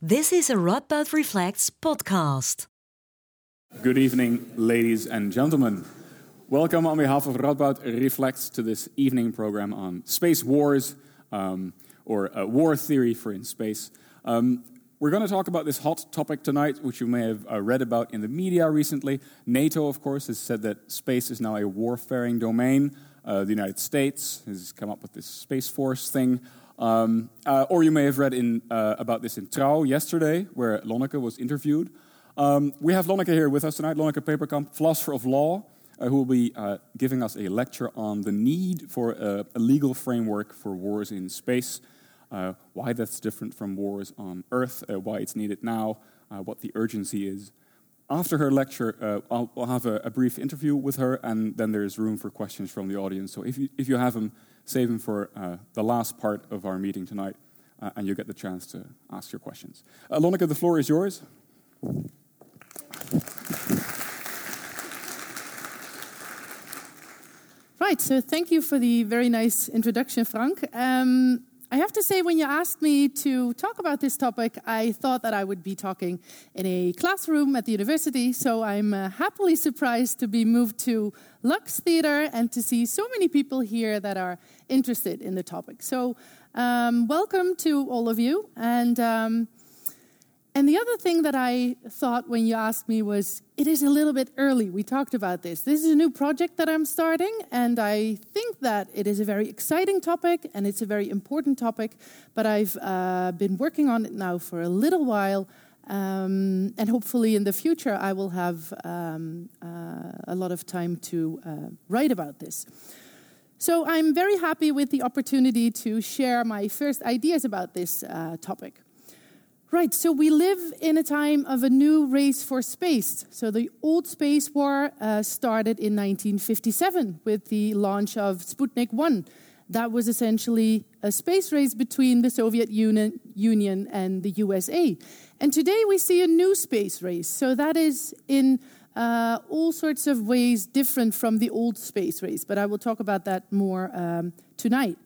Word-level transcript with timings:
This 0.00 0.32
is 0.32 0.48
a 0.48 0.54
Radboud 0.54 1.12
Reflects 1.12 1.70
podcast. 1.70 2.68
Good 3.82 3.98
evening, 3.98 4.52
ladies 4.54 5.08
and 5.08 5.32
gentlemen. 5.32 5.84
Welcome 6.48 6.86
on 6.86 6.98
behalf 6.98 7.26
of 7.26 7.34
Radboud 7.34 7.84
Reflects 7.84 8.48
to 8.50 8.62
this 8.62 8.88
evening 8.96 9.32
program 9.32 9.74
on 9.74 10.06
space 10.06 10.44
wars 10.44 10.94
um, 11.32 11.72
or 12.04 12.30
uh, 12.38 12.46
war 12.46 12.76
theory 12.76 13.12
for 13.12 13.32
in 13.32 13.42
space. 13.42 13.90
Um, 14.24 14.62
we're 15.00 15.10
going 15.10 15.24
to 15.24 15.28
talk 15.28 15.48
about 15.48 15.64
this 15.64 15.78
hot 15.78 16.12
topic 16.12 16.44
tonight, 16.44 16.78
which 16.80 17.00
you 17.00 17.08
may 17.08 17.22
have 17.22 17.44
uh, 17.50 17.60
read 17.60 17.82
about 17.82 18.14
in 18.14 18.20
the 18.20 18.28
media 18.28 18.70
recently. 18.70 19.18
NATO, 19.46 19.88
of 19.88 20.00
course, 20.00 20.28
has 20.28 20.38
said 20.38 20.62
that 20.62 20.92
space 20.92 21.28
is 21.28 21.40
now 21.40 21.56
a 21.56 21.66
warfaring 21.66 22.38
domain. 22.38 22.96
Uh, 23.24 23.42
the 23.42 23.50
United 23.50 23.80
States 23.80 24.42
has 24.46 24.70
come 24.70 24.90
up 24.90 25.02
with 25.02 25.14
this 25.14 25.26
Space 25.26 25.68
Force 25.68 26.08
thing. 26.08 26.40
Um, 26.78 27.30
uh, 27.44 27.66
or 27.68 27.82
you 27.82 27.90
may 27.90 28.04
have 28.04 28.18
read 28.18 28.32
in, 28.32 28.62
uh, 28.70 28.94
about 28.98 29.20
this 29.20 29.36
in 29.36 29.48
Trouw 29.48 29.86
yesterday, 29.86 30.44
where 30.54 30.78
Lonneke 30.82 31.20
was 31.20 31.38
interviewed. 31.38 31.90
Um, 32.36 32.72
we 32.80 32.92
have 32.92 33.06
Lonneke 33.06 33.32
here 33.32 33.48
with 33.48 33.64
us 33.64 33.76
tonight, 33.76 33.96
Lonneke 33.96 34.20
Peperkamp, 34.20 34.74
philosopher 34.76 35.12
of 35.12 35.26
law, 35.26 35.64
uh, 35.98 36.06
who 36.06 36.16
will 36.16 36.24
be 36.24 36.52
uh, 36.54 36.78
giving 36.96 37.20
us 37.20 37.36
a 37.36 37.48
lecture 37.48 37.90
on 37.96 38.22
the 38.22 38.30
need 38.30 38.88
for 38.92 39.12
a, 39.12 39.44
a 39.56 39.58
legal 39.58 39.92
framework 39.92 40.54
for 40.54 40.76
wars 40.76 41.10
in 41.10 41.28
space, 41.28 41.80
uh, 42.30 42.52
why 42.74 42.92
that's 42.92 43.18
different 43.18 43.54
from 43.54 43.74
wars 43.74 44.12
on 44.16 44.44
Earth, 44.52 44.84
uh, 44.88 45.00
why 45.00 45.18
it's 45.18 45.34
needed 45.34 45.64
now, 45.64 45.98
what 46.44 46.60
the 46.60 46.70
urgency 46.76 47.26
is. 47.26 47.50
After 48.08 48.38
her 48.38 48.52
lecture, 48.52 49.22
I'll, 49.30 49.50
I'll, 49.56 49.66
have 49.66 49.84
a, 49.84 49.96
a, 49.96 50.10
brief 50.10 50.38
interview 50.38 50.76
with 50.76 50.96
her, 50.96 51.16
and 51.22 51.56
then 51.56 51.72
there's 51.72 51.98
room 51.98 52.16
for 52.16 52.30
questions 52.30 52.70
from 52.70 52.88
the 52.88 52.96
audience. 52.96 53.32
So 53.32 53.42
if 53.42 53.58
you, 53.58 53.68
if 53.76 53.88
you 53.88 53.96
have 53.96 54.14
them, 54.14 54.32
save 54.68 54.88
them 54.88 54.98
for 54.98 55.30
uh, 55.34 55.56
the 55.72 55.82
last 55.82 56.18
part 56.18 56.44
of 56.50 56.66
our 56.66 56.78
meeting 56.78 57.06
tonight, 57.06 57.36
uh, 57.80 57.90
and 57.96 58.06
you'll 58.06 58.16
get 58.16 58.26
the 58.26 58.34
chance 58.34 58.66
to 58.66 58.84
ask 59.10 59.32
your 59.32 59.40
questions. 59.40 59.82
Uh, 60.10 60.18
Lonneke, 60.18 60.46
the 60.46 60.54
floor 60.54 60.78
is 60.78 60.88
yours. 60.88 61.22
Right, 67.80 68.00
so 68.00 68.20
thank 68.20 68.50
you 68.50 68.60
for 68.60 68.78
the 68.78 69.04
very 69.04 69.30
nice 69.30 69.68
introduction, 69.70 70.26
Frank. 70.26 70.62
Um, 70.74 71.44
I 71.70 71.76
have 71.76 71.92
to 71.92 72.02
say, 72.02 72.22
when 72.22 72.38
you 72.38 72.46
asked 72.46 72.80
me 72.80 73.10
to 73.10 73.52
talk 73.52 73.78
about 73.78 74.00
this 74.00 74.16
topic, 74.16 74.56
I 74.64 74.92
thought 74.92 75.20
that 75.20 75.34
I 75.34 75.44
would 75.44 75.62
be 75.62 75.74
talking 75.74 76.18
in 76.54 76.64
a 76.64 76.94
classroom 76.94 77.54
at 77.56 77.66
the 77.66 77.72
university. 77.72 78.32
So 78.32 78.62
I'm 78.62 78.94
uh, 78.94 79.10
happily 79.10 79.54
surprised 79.54 80.18
to 80.20 80.28
be 80.28 80.46
moved 80.46 80.78
to 80.86 81.12
Lux 81.42 81.80
Theatre 81.80 82.30
and 82.32 82.50
to 82.52 82.62
see 82.62 82.86
so 82.86 83.06
many 83.10 83.28
people 83.28 83.60
here 83.60 84.00
that 84.00 84.16
are 84.16 84.38
interested 84.70 85.20
in 85.20 85.34
the 85.34 85.42
topic. 85.42 85.82
So, 85.82 86.16
um, 86.54 87.06
welcome 87.06 87.54
to 87.56 87.86
all 87.90 88.08
of 88.08 88.18
you. 88.18 88.48
And 88.56 88.98
um, 88.98 89.48
and 90.54 90.68
the 90.68 90.76
other 90.76 90.96
thing 90.96 91.22
that 91.22 91.34
I 91.34 91.76
thought 91.88 92.28
when 92.28 92.46
you 92.46 92.54
asked 92.54 92.88
me 92.88 93.02
was 93.02 93.42
it 93.56 93.66
is 93.66 93.82
a 93.82 93.90
little 93.90 94.12
bit 94.12 94.30
early. 94.36 94.70
We 94.70 94.82
talked 94.82 95.14
about 95.14 95.42
this. 95.42 95.60
This 95.62 95.84
is 95.84 95.90
a 95.92 95.94
new 95.94 96.10
project 96.10 96.56
that 96.56 96.68
I'm 96.68 96.84
starting, 96.84 97.32
and 97.50 97.78
I 97.78 98.16
think 98.34 98.60
that 98.60 98.88
it 98.94 99.06
is 99.06 99.20
a 99.20 99.24
very 99.24 99.48
exciting 99.48 100.00
topic 100.00 100.50
and 100.54 100.66
it's 100.66 100.82
a 100.82 100.86
very 100.86 101.08
important 101.08 101.58
topic. 101.58 101.92
But 102.34 102.46
I've 102.46 102.76
uh, 102.80 103.32
been 103.32 103.56
working 103.56 103.88
on 103.88 104.04
it 104.04 104.12
now 104.12 104.38
for 104.38 104.62
a 104.62 104.68
little 104.68 105.04
while, 105.04 105.46
um, 105.86 106.74
and 106.76 106.88
hopefully 106.88 107.36
in 107.36 107.44
the 107.44 107.52
future 107.52 107.96
I 108.00 108.12
will 108.12 108.30
have 108.30 108.72
um, 108.84 109.48
uh, 109.62 110.12
a 110.26 110.34
lot 110.34 110.50
of 110.50 110.66
time 110.66 110.96
to 111.10 111.40
uh, 111.46 111.50
write 111.88 112.10
about 112.10 112.40
this. 112.40 112.66
So 113.58 113.86
I'm 113.86 114.14
very 114.14 114.38
happy 114.38 114.70
with 114.70 114.90
the 114.90 115.02
opportunity 115.02 115.70
to 115.82 116.00
share 116.00 116.44
my 116.44 116.68
first 116.68 117.02
ideas 117.02 117.44
about 117.44 117.74
this 117.74 118.02
uh, 118.04 118.36
topic. 118.40 118.80
Right, 119.70 119.92
so 119.92 120.12
we 120.12 120.30
live 120.30 120.72
in 120.80 120.96
a 120.96 121.02
time 121.02 121.44
of 121.44 121.62
a 121.62 121.68
new 121.68 122.06
race 122.06 122.42
for 122.42 122.62
space. 122.62 123.26
So 123.28 123.50
the 123.50 123.70
old 123.82 124.06
space 124.06 124.48
war 124.54 124.92
uh, 124.98 125.22
started 125.22 125.78
in 125.78 125.94
1957 125.94 127.20
with 127.26 127.48
the 127.50 127.74
launch 127.74 128.16
of 128.16 128.38
Sputnik 128.38 128.94
1. 128.94 129.26
That 129.68 129.92
was 129.92 130.08
essentially 130.08 130.86
a 131.02 131.12
space 131.12 131.52
race 131.52 131.74
between 131.74 132.22
the 132.22 132.30
Soviet 132.30 132.70
Union, 132.70 133.20
Union 133.34 133.86
and 133.92 134.22
the 134.22 134.30
USA. 134.30 134.96
And 135.38 135.52
today 135.52 135.84
we 135.86 135.98
see 135.98 136.22
a 136.22 136.26
new 136.26 136.54
space 136.54 137.02
race. 137.02 137.28
So 137.28 137.54
that 137.54 137.76
is 137.76 138.14
in 138.26 138.60
uh, 138.96 139.40
all 139.50 139.72
sorts 139.72 140.06
of 140.06 140.22
ways 140.22 140.64
different 140.64 141.14
from 141.14 141.40
the 141.40 141.50
old 141.50 141.76
space 141.76 142.22
race. 142.22 142.42
But 142.42 142.56
I 142.56 142.64
will 142.64 142.78
talk 142.78 143.00
about 143.00 143.26
that 143.26 143.52
more 143.52 143.90
um, 143.92 144.32
tonight. 144.56 144.96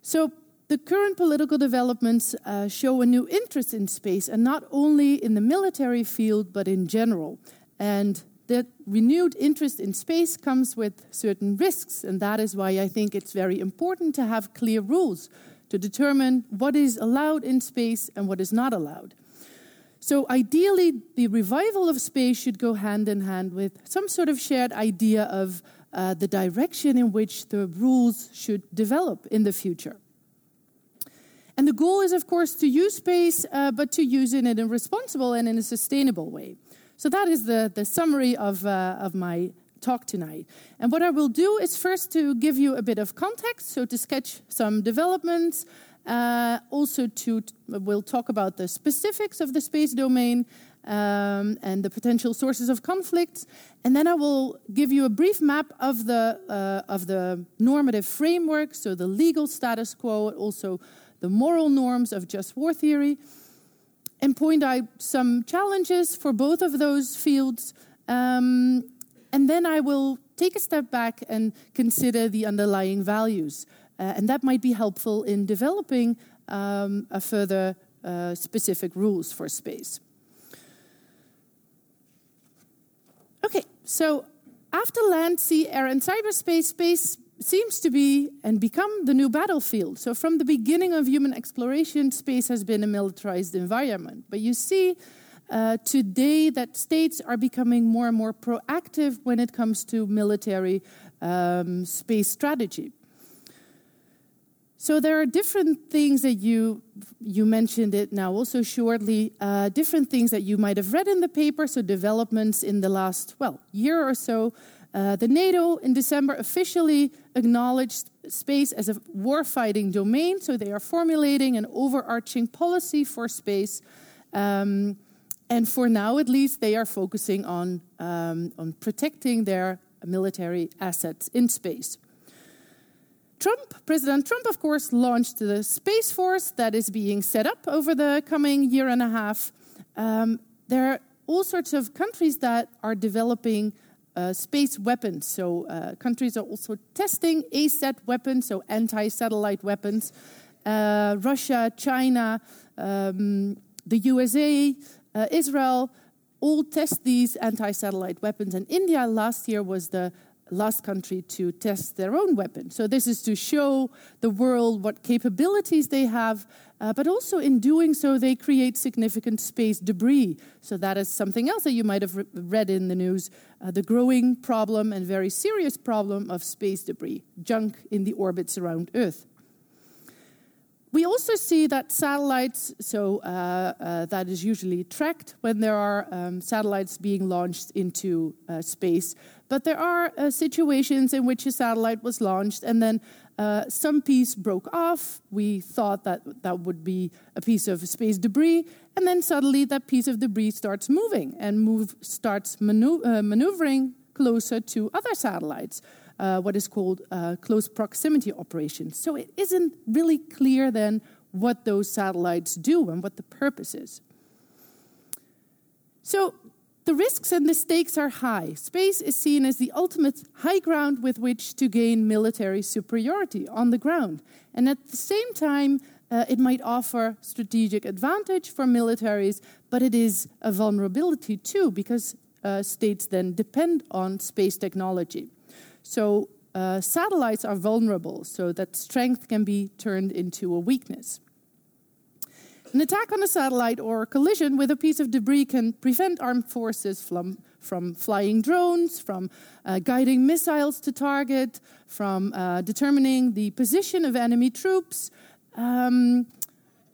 So 0.00 0.30
the 0.68 0.78
current 0.78 1.16
political 1.16 1.58
developments 1.58 2.34
uh, 2.44 2.66
show 2.68 3.00
a 3.00 3.06
new 3.06 3.28
interest 3.28 3.72
in 3.72 3.86
space, 3.86 4.28
and 4.28 4.42
not 4.42 4.64
only 4.70 5.14
in 5.14 5.34
the 5.34 5.40
military 5.40 6.02
field, 6.02 6.52
but 6.52 6.66
in 6.66 6.88
general. 6.88 7.38
And 7.78 8.22
that 8.48 8.66
renewed 8.86 9.36
interest 9.38 9.80
in 9.80 9.92
space 9.92 10.36
comes 10.36 10.76
with 10.76 11.04
certain 11.10 11.56
risks, 11.56 12.04
and 12.04 12.20
that 12.20 12.40
is 12.40 12.56
why 12.56 12.70
I 12.80 12.88
think 12.88 13.14
it's 13.14 13.32
very 13.32 13.60
important 13.60 14.14
to 14.16 14.26
have 14.26 14.54
clear 14.54 14.80
rules 14.80 15.28
to 15.68 15.78
determine 15.78 16.44
what 16.50 16.76
is 16.76 16.96
allowed 16.96 17.44
in 17.44 17.60
space 17.60 18.10
and 18.16 18.28
what 18.28 18.40
is 18.40 18.52
not 18.52 18.72
allowed. 18.72 19.14
So, 20.00 20.26
ideally, 20.30 20.92
the 21.16 21.26
revival 21.28 21.88
of 21.88 22.00
space 22.00 22.40
should 22.40 22.58
go 22.58 22.74
hand 22.74 23.08
in 23.08 23.22
hand 23.22 23.52
with 23.52 23.78
some 23.84 24.08
sort 24.08 24.28
of 24.28 24.38
shared 24.38 24.72
idea 24.72 25.24
of 25.24 25.62
uh, 25.92 26.14
the 26.14 26.28
direction 26.28 26.96
in 26.98 27.10
which 27.10 27.48
the 27.48 27.66
rules 27.66 28.30
should 28.32 28.62
develop 28.74 29.26
in 29.30 29.42
the 29.42 29.52
future. 29.52 29.96
And 31.56 31.66
the 31.66 31.72
goal 31.72 32.00
is, 32.00 32.12
of 32.12 32.26
course, 32.26 32.54
to 32.56 32.66
use 32.66 32.96
space, 32.96 33.46
uh, 33.50 33.70
but 33.72 33.90
to 33.92 34.02
use 34.02 34.34
it 34.34 34.46
in 34.46 34.58
a 34.58 34.66
responsible 34.66 35.32
and 35.32 35.48
in 35.48 35.58
a 35.58 35.62
sustainable 35.62 36.30
way. 36.30 36.56
So 36.96 37.08
that 37.08 37.28
is 37.28 37.46
the, 37.46 37.70
the 37.74 37.84
summary 37.84 38.36
of, 38.36 38.64
uh, 38.64 38.96
of 39.00 39.14
my 39.14 39.52
talk 39.80 40.06
tonight. 40.06 40.46
And 40.78 40.90
what 40.92 41.02
I 41.02 41.10
will 41.10 41.28
do 41.28 41.58
is 41.58 41.76
first 41.76 42.12
to 42.12 42.34
give 42.34 42.58
you 42.58 42.76
a 42.76 42.82
bit 42.82 42.98
of 42.98 43.14
context, 43.14 43.70
so 43.70 43.84
to 43.86 43.96
sketch 43.96 44.40
some 44.48 44.82
developments, 44.82 45.66
uh, 46.06 46.58
also 46.70 47.06
to 47.06 47.42
we'll 47.68 48.02
talk 48.02 48.28
about 48.28 48.56
the 48.56 48.68
specifics 48.68 49.40
of 49.40 49.52
the 49.52 49.60
space 49.60 49.92
domain 49.92 50.46
um, 50.84 51.58
and 51.62 51.82
the 51.82 51.90
potential 51.90 52.32
sources 52.32 52.68
of 52.68 52.82
conflicts, 52.82 53.44
and 53.84 53.94
then 53.96 54.06
I 54.06 54.14
will 54.14 54.60
give 54.72 54.92
you 54.92 55.04
a 55.04 55.08
brief 55.08 55.40
map 55.40 55.72
of 55.80 56.06
the 56.06 56.38
uh, 56.48 56.92
of 56.92 57.06
the 57.06 57.44
normative 57.58 58.06
framework, 58.06 58.72
so 58.74 58.94
the 58.94 59.08
legal 59.08 59.46
status 59.48 59.94
quo, 59.94 60.30
also 60.30 60.80
the 61.20 61.28
moral 61.28 61.68
norms 61.68 62.12
of 62.12 62.28
just 62.28 62.56
war 62.56 62.74
theory, 62.74 63.18
and 64.20 64.36
point 64.36 64.62
out 64.62 64.84
some 64.98 65.44
challenges 65.44 66.16
for 66.16 66.32
both 66.32 66.62
of 66.62 66.78
those 66.78 67.16
fields. 67.16 67.74
Um, 68.08 68.84
and 69.32 69.48
then 69.48 69.66
I 69.66 69.80
will 69.80 70.18
take 70.36 70.56
a 70.56 70.60
step 70.60 70.90
back 70.90 71.22
and 71.28 71.52
consider 71.74 72.28
the 72.28 72.46
underlying 72.46 73.02
values. 73.02 73.66
Uh, 73.98 74.14
and 74.16 74.28
that 74.28 74.42
might 74.42 74.62
be 74.62 74.72
helpful 74.72 75.22
in 75.22 75.46
developing 75.46 76.16
um, 76.48 77.06
a 77.10 77.20
further 77.20 77.76
uh, 78.04 78.34
specific 78.34 78.92
rules 78.94 79.32
for 79.32 79.48
space. 79.48 80.00
Okay, 83.44 83.64
so 83.84 84.24
after 84.72 85.00
land, 85.02 85.40
sea, 85.40 85.68
air, 85.68 85.86
and 85.86 86.02
cyberspace, 86.02 86.64
space 86.64 87.18
seems 87.40 87.80
to 87.80 87.90
be 87.90 88.30
and 88.42 88.60
become 88.60 89.04
the 89.04 89.14
new 89.14 89.28
battlefield. 89.28 89.98
So, 89.98 90.14
from 90.14 90.38
the 90.38 90.44
beginning 90.44 90.92
of 90.92 91.06
human 91.06 91.32
exploration, 91.34 92.10
space 92.10 92.48
has 92.48 92.64
been 92.64 92.82
a 92.82 92.86
militarized 92.86 93.54
environment. 93.54 94.24
But 94.30 94.40
you 94.40 94.54
see 94.54 94.96
uh, 95.50 95.76
today 95.84 96.50
that 96.50 96.76
states 96.76 97.20
are 97.20 97.36
becoming 97.36 97.84
more 97.84 98.08
and 98.08 98.16
more 98.16 98.32
proactive 98.32 99.20
when 99.24 99.38
it 99.38 99.52
comes 99.52 99.84
to 99.86 100.06
military 100.06 100.82
um, 101.22 101.84
space 101.84 102.28
strategy. 102.28 102.92
So 104.78 105.00
there 105.00 105.20
are 105.20 105.26
different 105.26 105.90
things 105.90 106.22
that 106.22 106.34
you 106.34 106.82
you 107.20 107.46
mentioned 107.46 107.94
it 107.94 108.12
now 108.12 108.32
also 108.32 108.62
shortly. 108.62 109.32
Uh, 109.40 109.68
different 109.68 110.10
things 110.10 110.30
that 110.30 110.42
you 110.42 110.58
might 110.58 110.76
have 110.76 110.92
read 110.92 111.08
in 111.08 111.20
the 111.20 111.28
paper. 111.28 111.66
So 111.66 111.82
developments 111.82 112.62
in 112.62 112.82
the 112.82 112.88
last 112.88 113.34
well 113.38 113.60
year 113.72 114.06
or 114.06 114.14
so 114.14 114.52
uh, 114.96 115.14
the 115.14 115.28
NATO 115.28 115.76
in 115.76 115.92
December 115.92 116.34
officially 116.36 117.12
acknowledged 117.34 118.08
space 118.28 118.72
as 118.72 118.88
a 118.88 118.94
warfighting 119.14 119.92
domain, 119.92 120.40
so 120.40 120.56
they 120.56 120.72
are 120.72 120.80
formulating 120.80 121.58
an 121.58 121.66
overarching 121.70 122.46
policy 122.46 123.04
for 123.04 123.28
space. 123.28 123.82
Um, 124.32 124.96
and 125.50 125.68
for 125.68 125.90
now, 125.90 126.16
at 126.16 126.30
least, 126.30 126.62
they 126.62 126.74
are 126.76 126.86
focusing 126.86 127.44
on, 127.44 127.82
um, 127.98 128.52
on 128.58 128.72
protecting 128.80 129.44
their 129.44 129.80
military 130.02 130.70
assets 130.80 131.28
in 131.28 131.50
space. 131.50 131.98
Trump, 133.38 133.60
President 133.84 134.26
Trump, 134.26 134.46
of 134.46 134.58
course, 134.60 134.94
launched 134.94 135.40
the 135.40 135.62
Space 135.62 136.10
Force 136.10 136.52
that 136.52 136.74
is 136.74 136.88
being 136.88 137.20
set 137.20 137.46
up 137.46 137.68
over 137.68 137.94
the 137.94 138.22
coming 138.26 138.70
year 138.70 138.88
and 138.88 139.02
a 139.02 139.10
half. 139.10 139.52
Um, 139.94 140.40
there 140.68 140.92
are 140.92 141.00
all 141.26 141.44
sorts 141.44 141.74
of 141.74 141.92
countries 141.92 142.38
that 142.38 142.70
are 142.82 142.94
developing 142.94 143.74
uh, 144.16 144.32
space 144.32 144.78
weapons. 144.78 145.26
So 145.26 145.66
uh, 145.66 145.94
countries 145.96 146.36
are 146.36 146.44
also 146.44 146.76
testing 146.94 147.42
ASAT 147.52 147.98
weapons, 148.06 148.46
so 148.46 148.62
anti-satellite 148.68 149.62
weapons. 149.62 150.12
Uh, 150.64 151.16
Russia, 151.20 151.70
China, 151.76 152.40
um, 152.76 153.56
the 153.86 153.98
USA, 153.98 154.74
uh, 155.14 155.26
Israel, 155.30 155.90
all 156.40 156.64
test 156.64 157.04
these 157.04 157.36
anti 157.36 157.70
satellite 157.70 158.20
weapons. 158.22 158.54
And 158.54 158.66
India 158.68 159.06
last 159.06 159.48
year 159.48 159.62
was 159.62 159.88
the 159.88 160.12
last 160.50 160.84
country 160.84 161.22
to 161.22 161.52
test 161.52 161.96
their 161.96 162.14
own 162.14 162.36
weapon. 162.36 162.70
So, 162.70 162.86
this 162.86 163.06
is 163.06 163.22
to 163.22 163.34
show 163.34 163.90
the 164.20 164.30
world 164.30 164.82
what 164.82 165.02
capabilities 165.02 165.88
they 165.88 166.06
have, 166.06 166.46
uh, 166.80 166.92
but 166.92 167.06
also 167.06 167.38
in 167.38 167.58
doing 167.58 167.94
so, 167.94 168.18
they 168.18 168.36
create 168.36 168.76
significant 168.76 169.40
space 169.40 169.78
debris. 169.78 170.38
So, 170.60 170.76
that 170.76 170.96
is 170.98 171.08
something 171.08 171.48
else 171.48 171.64
that 171.64 171.72
you 171.72 171.84
might 171.84 172.02
have 172.02 172.16
re- 172.16 172.24
read 172.34 172.70
in 172.70 172.88
the 172.88 172.94
news 172.94 173.30
uh, 173.60 173.70
the 173.70 173.82
growing 173.82 174.36
problem 174.36 174.92
and 174.92 175.06
very 175.06 175.30
serious 175.30 175.76
problem 175.76 176.30
of 176.30 176.44
space 176.44 176.84
debris, 176.84 177.24
junk 177.42 177.78
in 177.90 178.04
the 178.04 178.12
orbits 178.12 178.58
around 178.58 178.90
Earth. 178.94 179.26
We 180.96 181.04
also 181.04 181.34
see 181.34 181.66
that 181.66 181.92
satellites, 181.92 182.72
so 182.80 183.18
uh, 183.18 183.74
uh, 183.78 184.06
that 184.06 184.28
is 184.28 184.42
usually 184.42 184.84
tracked 184.84 185.34
when 185.42 185.60
there 185.60 185.76
are 185.76 186.06
um, 186.10 186.40
satellites 186.40 186.96
being 186.96 187.28
launched 187.28 187.70
into 187.72 188.34
uh, 188.48 188.62
space. 188.62 189.14
But 189.48 189.64
there 189.64 189.78
are 189.78 190.12
uh, 190.18 190.30
situations 190.30 191.12
in 191.12 191.24
which 191.24 191.46
a 191.46 191.52
satellite 191.52 192.02
was 192.02 192.20
launched 192.20 192.62
and 192.62 192.82
then 192.82 193.00
uh, 193.38 193.64
some 193.68 194.00
piece 194.02 194.34
broke 194.34 194.68
off. 194.72 195.20
We 195.30 195.60
thought 195.60 196.04
that 196.04 196.42
that 196.42 196.60
would 196.60 196.82
be 196.82 197.10
a 197.34 197.40
piece 197.40 197.68
of 197.68 197.86
space 197.86 198.16
debris, 198.16 198.64
and 198.96 199.06
then 199.06 199.20
suddenly 199.20 199.66
that 199.66 199.86
piece 199.86 200.08
of 200.08 200.20
debris 200.20 200.52
starts 200.52 200.88
moving 200.88 201.36
and 201.38 201.60
move 201.60 201.94
starts 202.00 202.60
manu- 202.62 203.02
uh, 203.04 203.20
maneuvering 203.22 203.94
closer 204.14 204.58
to 204.60 204.90
other 204.94 205.14
satellites 205.14 205.82
uh, 206.18 206.40
what 206.40 206.56
is 206.56 206.68
called 206.68 207.02
uh, 207.10 207.36
close 207.40 207.68
proximity 207.68 208.32
operations. 208.32 208.98
So 208.98 209.16
it 209.16 209.30
isn't 209.36 209.74
really 209.86 210.18
clear 210.18 210.70
then 210.70 211.02
what 211.32 211.64
those 211.64 211.90
satellites 211.90 212.54
do 212.54 212.88
and 212.90 213.02
what 213.02 213.16
the 213.16 213.22
purpose 213.22 213.74
is. 213.74 214.00
So 216.02 216.34
the 216.86 216.94
risks 216.94 217.32
and 217.32 217.48
the 217.48 217.54
stakes 217.54 217.98
are 217.98 218.08
high. 218.08 218.54
Space 218.54 219.00
is 219.00 219.16
seen 219.16 219.44
as 219.44 219.58
the 219.58 219.72
ultimate 219.72 220.22
high 220.36 220.60
ground 220.60 221.02
with 221.02 221.18
which 221.18 221.54
to 221.56 221.68
gain 221.68 222.08
military 222.08 222.62
superiority 222.62 223.46
on 223.48 223.70
the 223.70 223.78
ground. 223.78 224.22
And 224.54 224.68
at 224.68 224.86
the 224.88 224.96
same 224.96 225.34
time, 225.34 225.80
uh, 226.10 226.24
it 226.28 226.38
might 226.38 226.62
offer 226.62 227.16
strategic 227.20 227.84
advantage 227.84 228.50
for 228.50 228.64
militaries, 228.64 229.40
but 229.68 229.82
it 229.82 229.94
is 229.94 230.28
a 230.40 230.52
vulnerability 230.52 231.36
too, 231.36 231.72
because 231.72 232.16
uh, 232.44 232.62
states 232.62 233.06
then 233.06 233.34
depend 233.34 233.82
on 233.90 234.20
space 234.20 234.56
technology. 234.56 235.32
So 235.82 236.28
uh, 236.54 236.80
satellites 236.80 237.44
are 237.44 237.56
vulnerable, 237.56 238.22
so 238.22 238.52
that 238.52 238.76
strength 238.76 239.26
can 239.26 239.42
be 239.42 239.70
turned 239.76 240.12
into 240.12 240.54
a 240.54 240.60
weakness. 240.60 241.20
An 242.72 242.80
attack 242.80 243.12
on 243.12 243.22
a 243.22 243.28
satellite 243.28 243.78
or 243.78 244.04
collision 244.06 244.56
with 244.56 244.70
a 244.70 244.76
piece 244.76 244.98
of 244.98 245.10
debris 245.10 245.44
can 245.44 245.72
prevent 245.74 246.20
armed 246.20 246.46
forces 246.46 247.00
from, 247.00 247.38
from 247.60 247.94
flying 247.94 248.42
drones, 248.42 249.00
from 249.00 249.30
uh, 249.64 249.78
guiding 249.78 250.26
missiles 250.26 250.80
to 250.80 250.92
target, 250.92 251.60
from 251.86 252.32
uh, 252.34 252.62
determining 252.62 253.34
the 253.34 253.50
position 253.52 254.04
of 254.04 254.16
enemy 254.16 254.50
troops, 254.50 255.10
um, 255.56 256.26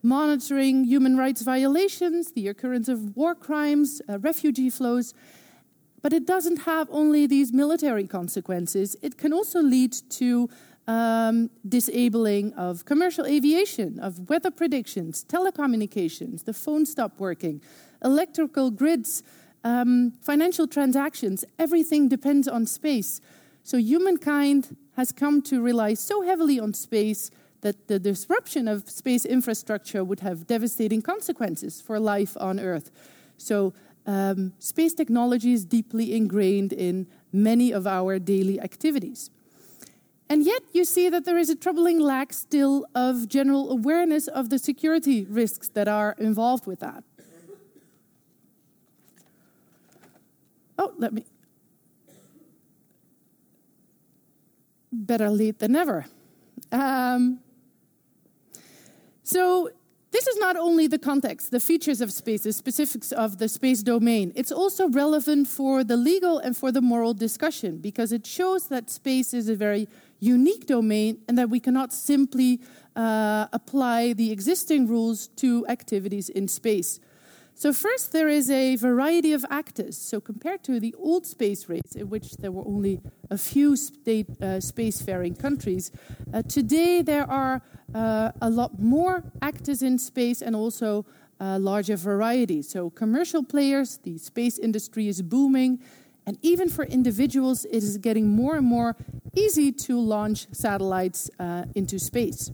monitoring 0.03 0.85
human 0.85 1.17
rights 1.17 1.43
violations, 1.43 2.33
the 2.33 2.49
occurrence 2.49 2.89
of 2.89 3.17
war 3.17 3.35
crimes, 3.35 4.03
uh, 4.09 4.19
refugee 4.19 4.71
flows, 4.71 5.15
but 6.03 6.13
it 6.13 6.27
doesn't 6.27 6.63
have 6.63 6.89
only 6.91 7.27
these 7.27 7.53
military 7.53 8.07
consequences, 8.07 8.97
it 9.03 9.17
can 9.17 9.33
also 9.33 9.61
lead 9.61 9.93
to 10.11 10.51
um, 10.87 11.51
disabling 11.69 12.53
of 12.55 12.85
commercial 12.85 13.27
aviation, 13.27 13.99
of 14.01 14.29
weather 14.29 14.51
predictions, 14.51 15.25
telecommunications, 15.25 16.45
the 16.45 16.53
phone 16.53 16.87
stopped 16.87 17.21
working, 17.21 17.61
electrical 18.05 18.71
grids, 18.71 19.23
um, 19.65 20.13
financial 20.23 20.67
transactions. 20.67 21.45
Everything 21.59 22.09
depends 22.09 22.49
on 22.49 22.67
space. 22.67 23.21
So 23.63 23.77
humankind 23.77 24.77
has 24.97 25.13
come 25.13 25.41
to 25.43 25.61
rely 25.61 25.95
so 25.95 26.23
heavily 26.23 26.59
on 26.59 26.75
space 26.75 27.31
that 27.61 27.87
the 27.87 27.99
disruption 27.99 28.67
of 28.67 28.91
space 28.91 29.25
infrastructure 29.25 30.03
would 30.03 30.21
have 30.21 30.49
devastating 30.49 31.01
consequences 31.01 31.81
for 31.81 32.01
life 32.01 32.37
on 32.41 32.59
Earth. 32.59 32.91
So 33.39 33.73
um, 34.05 34.53
space 34.59 34.95
technology 34.95 35.53
is 35.53 35.65
deeply 35.65 36.15
ingrained 36.15 36.73
in 36.73 37.07
many 37.33 37.73
of 37.73 37.87
our 37.87 38.19
daily 38.19 38.61
activities. 38.61 39.31
And 40.33 40.47
yet, 40.47 40.63
you 40.73 40.87
see 40.87 41.11
that 41.11 41.27
there 41.27 41.37
is 41.37 41.51
a 41.51 41.55
troubling 41.55 42.01
lack 42.01 42.33
still 42.33 42.87
of 42.95 43.29
general 43.29 43.71
awareness 43.71 44.29
of 44.29 44.49
the 44.49 44.59
security 44.59 45.27
risks 45.27 45.69
that 45.75 45.89
are 45.89 46.15
involved 46.17 46.67
with 46.67 46.81
that. 46.81 47.05
Oh, 50.79 50.95
let 50.97 51.13
me. 51.13 51.27
Better 54.91 55.29
late 55.29 55.59
than 55.59 55.73
never. 55.73 56.07
Um, 56.73 57.41
so, 59.25 59.69
this 60.13 60.27
is 60.27 60.39
not 60.39 60.57
only 60.57 60.87
the 60.87 60.99
context, 60.99 61.51
the 61.51 61.61
features 61.61 62.01
of 62.01 62.11
space, 62.11 62.45
the 62.45 62.55
specifics 62.55 63.13
of 63.13 63.37
the 63.37 63.51
space 63.51 63.83
domain. 63.83 64.33
It's 64.35 64.53
also 64.53 64.89
relevant 64.89 65.49
for 65.49 65.85
the 65.85 65.99
legal 65.99 66.39
and 66.39 66.57
for 66.57 66.73
the 66.73 66.81
moral 66.81 67.13
discussion 67.13 67.79
because 67.79 68.13
it 68.13 68.27
shows 68.27 68.69
that 68.69 68.89
space 68.89 69.35
is 69.35 69.51
a 69.51 69.57
very 69.57 69.89
unique 70.23 70.67
domain 70.67 71.19
and 71.27 71.37
that 71.37 71.51
we 71.51 71.59
cannot 71.59 71.93
simply 71.93 72.61
uh, 72.95 73.47
apply 73.53 74.13
the 74.13 74.31
existing 74.31 74.87
rules 74.87 75.27
to 75.27 75.67
activities 75.67 76.29
in 76.29 76.47
space. 76.47 77.01
So, 77.55 77.73
first, 77.73 78.13
there 78.13 78.29
is 78.29 78.51
a 78.51 78.77
variety 78.77 79.33
of 79.35 79.45
actors. 79.51 79.99
So, 79.99 80.21
compared 80.21 80.65
to 80.65 80.81
the 80.81 80.95
old 80.99 81.27
space 81.27 81.69
race, 81.69 81.95
in 81.95 82.09
which 82.09 82.37
there 82.39 82.51
were 82.51 82.67
only 82.67 83.01
a 83.31 83.37
few 83.37 83.77
state, 83.77 84.27
uh, 84.41 84.59
spacefaring 84.59 85.39
countries, 85.39 85.93
uh, 86.33 86.43
today 86.43 87.03
there 87.03 87.31
are 87.31 87.61
uh, 87.95 88.33
a 88.41 88.49
lot 88.49 88.81
more 88.81 89.25
actors 89.43 89.83
in 89.83 89.99
space 89.99 90.41
and 90.41 90.57
also 90.57 91.05
a 91.41 91.59
larger 91.59 91.97
variety. 91.97 92.63
So, 92.63 92.91
commercial 92.91 93.45
players, 93.45 93.99
the 93.99 94.17
space 94.19 94.59
industry 94.59 95.09
is 95.09 95.21
booming, 95.21 95.81
and 96.27 96.39
even 96.43 96.69
for 96.69 96.85
individuals, 96.85 97.65
it 97.65 97.83
is 97.83 97.99
getting 97.99 98.29
more 98.29 98.57
and 98.57 98.67
more 98.67 98.97
easy 99.35 99.73
to 99.73 99.99
launch 99.99 100.47
satellites 100.53 101.31
uh, 101.39 101.65
into 101.75 101.99
space. 101.99 102.51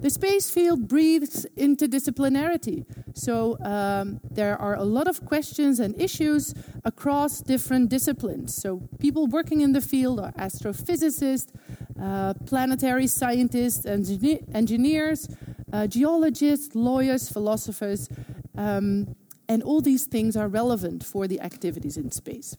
The 0.00 0.10
space 0.10 0.48
field 0.48 0.86
breathes 0.86 1.44
interdisciplinarity. 1.56 2.86
So 3.14 3.58
um, 3.64 4.20
there 4.30 4.56
are 4.56 4.76
a 4.76 4.84
lot 4.84 5.08
of 5.08 5.26
questions 5.26 5.80
and 5.80 6.00
issues 6.00 6.54
across 6.84 7.40
different 7.40 7.88
disciplines. 7.88 8.54
So 8.54 8.88
people 9.00 9.26
working 9.26 9.60
in 9.60 9.72
the 9.72 9.80
field 9.80 10.20
are 10.20 10.30
astrophysicists, 10.32 11.48
uh, 12.00 12.34
planetary 12.46 13.08
scientists, 13.08 13.86
engineer 13.86 14.38
engineers, 14.54 15.28
uh, 15.72 15.88
geologists, 15.88 16.76
lawyers, 16.76 17.28
philosophers, 17.28 18.08
um, 18.56 19.16
and 19.48 19.62
all 19.62 19.80
these 19.80 20.06
things 20.06 20.36
are 20.36 20.48
relevant 20.48 21.04
for 21.04 21.26
the 21.26 21.40
activities 21.40 21.96
in 21.96 22.10
space. 22.10 22.56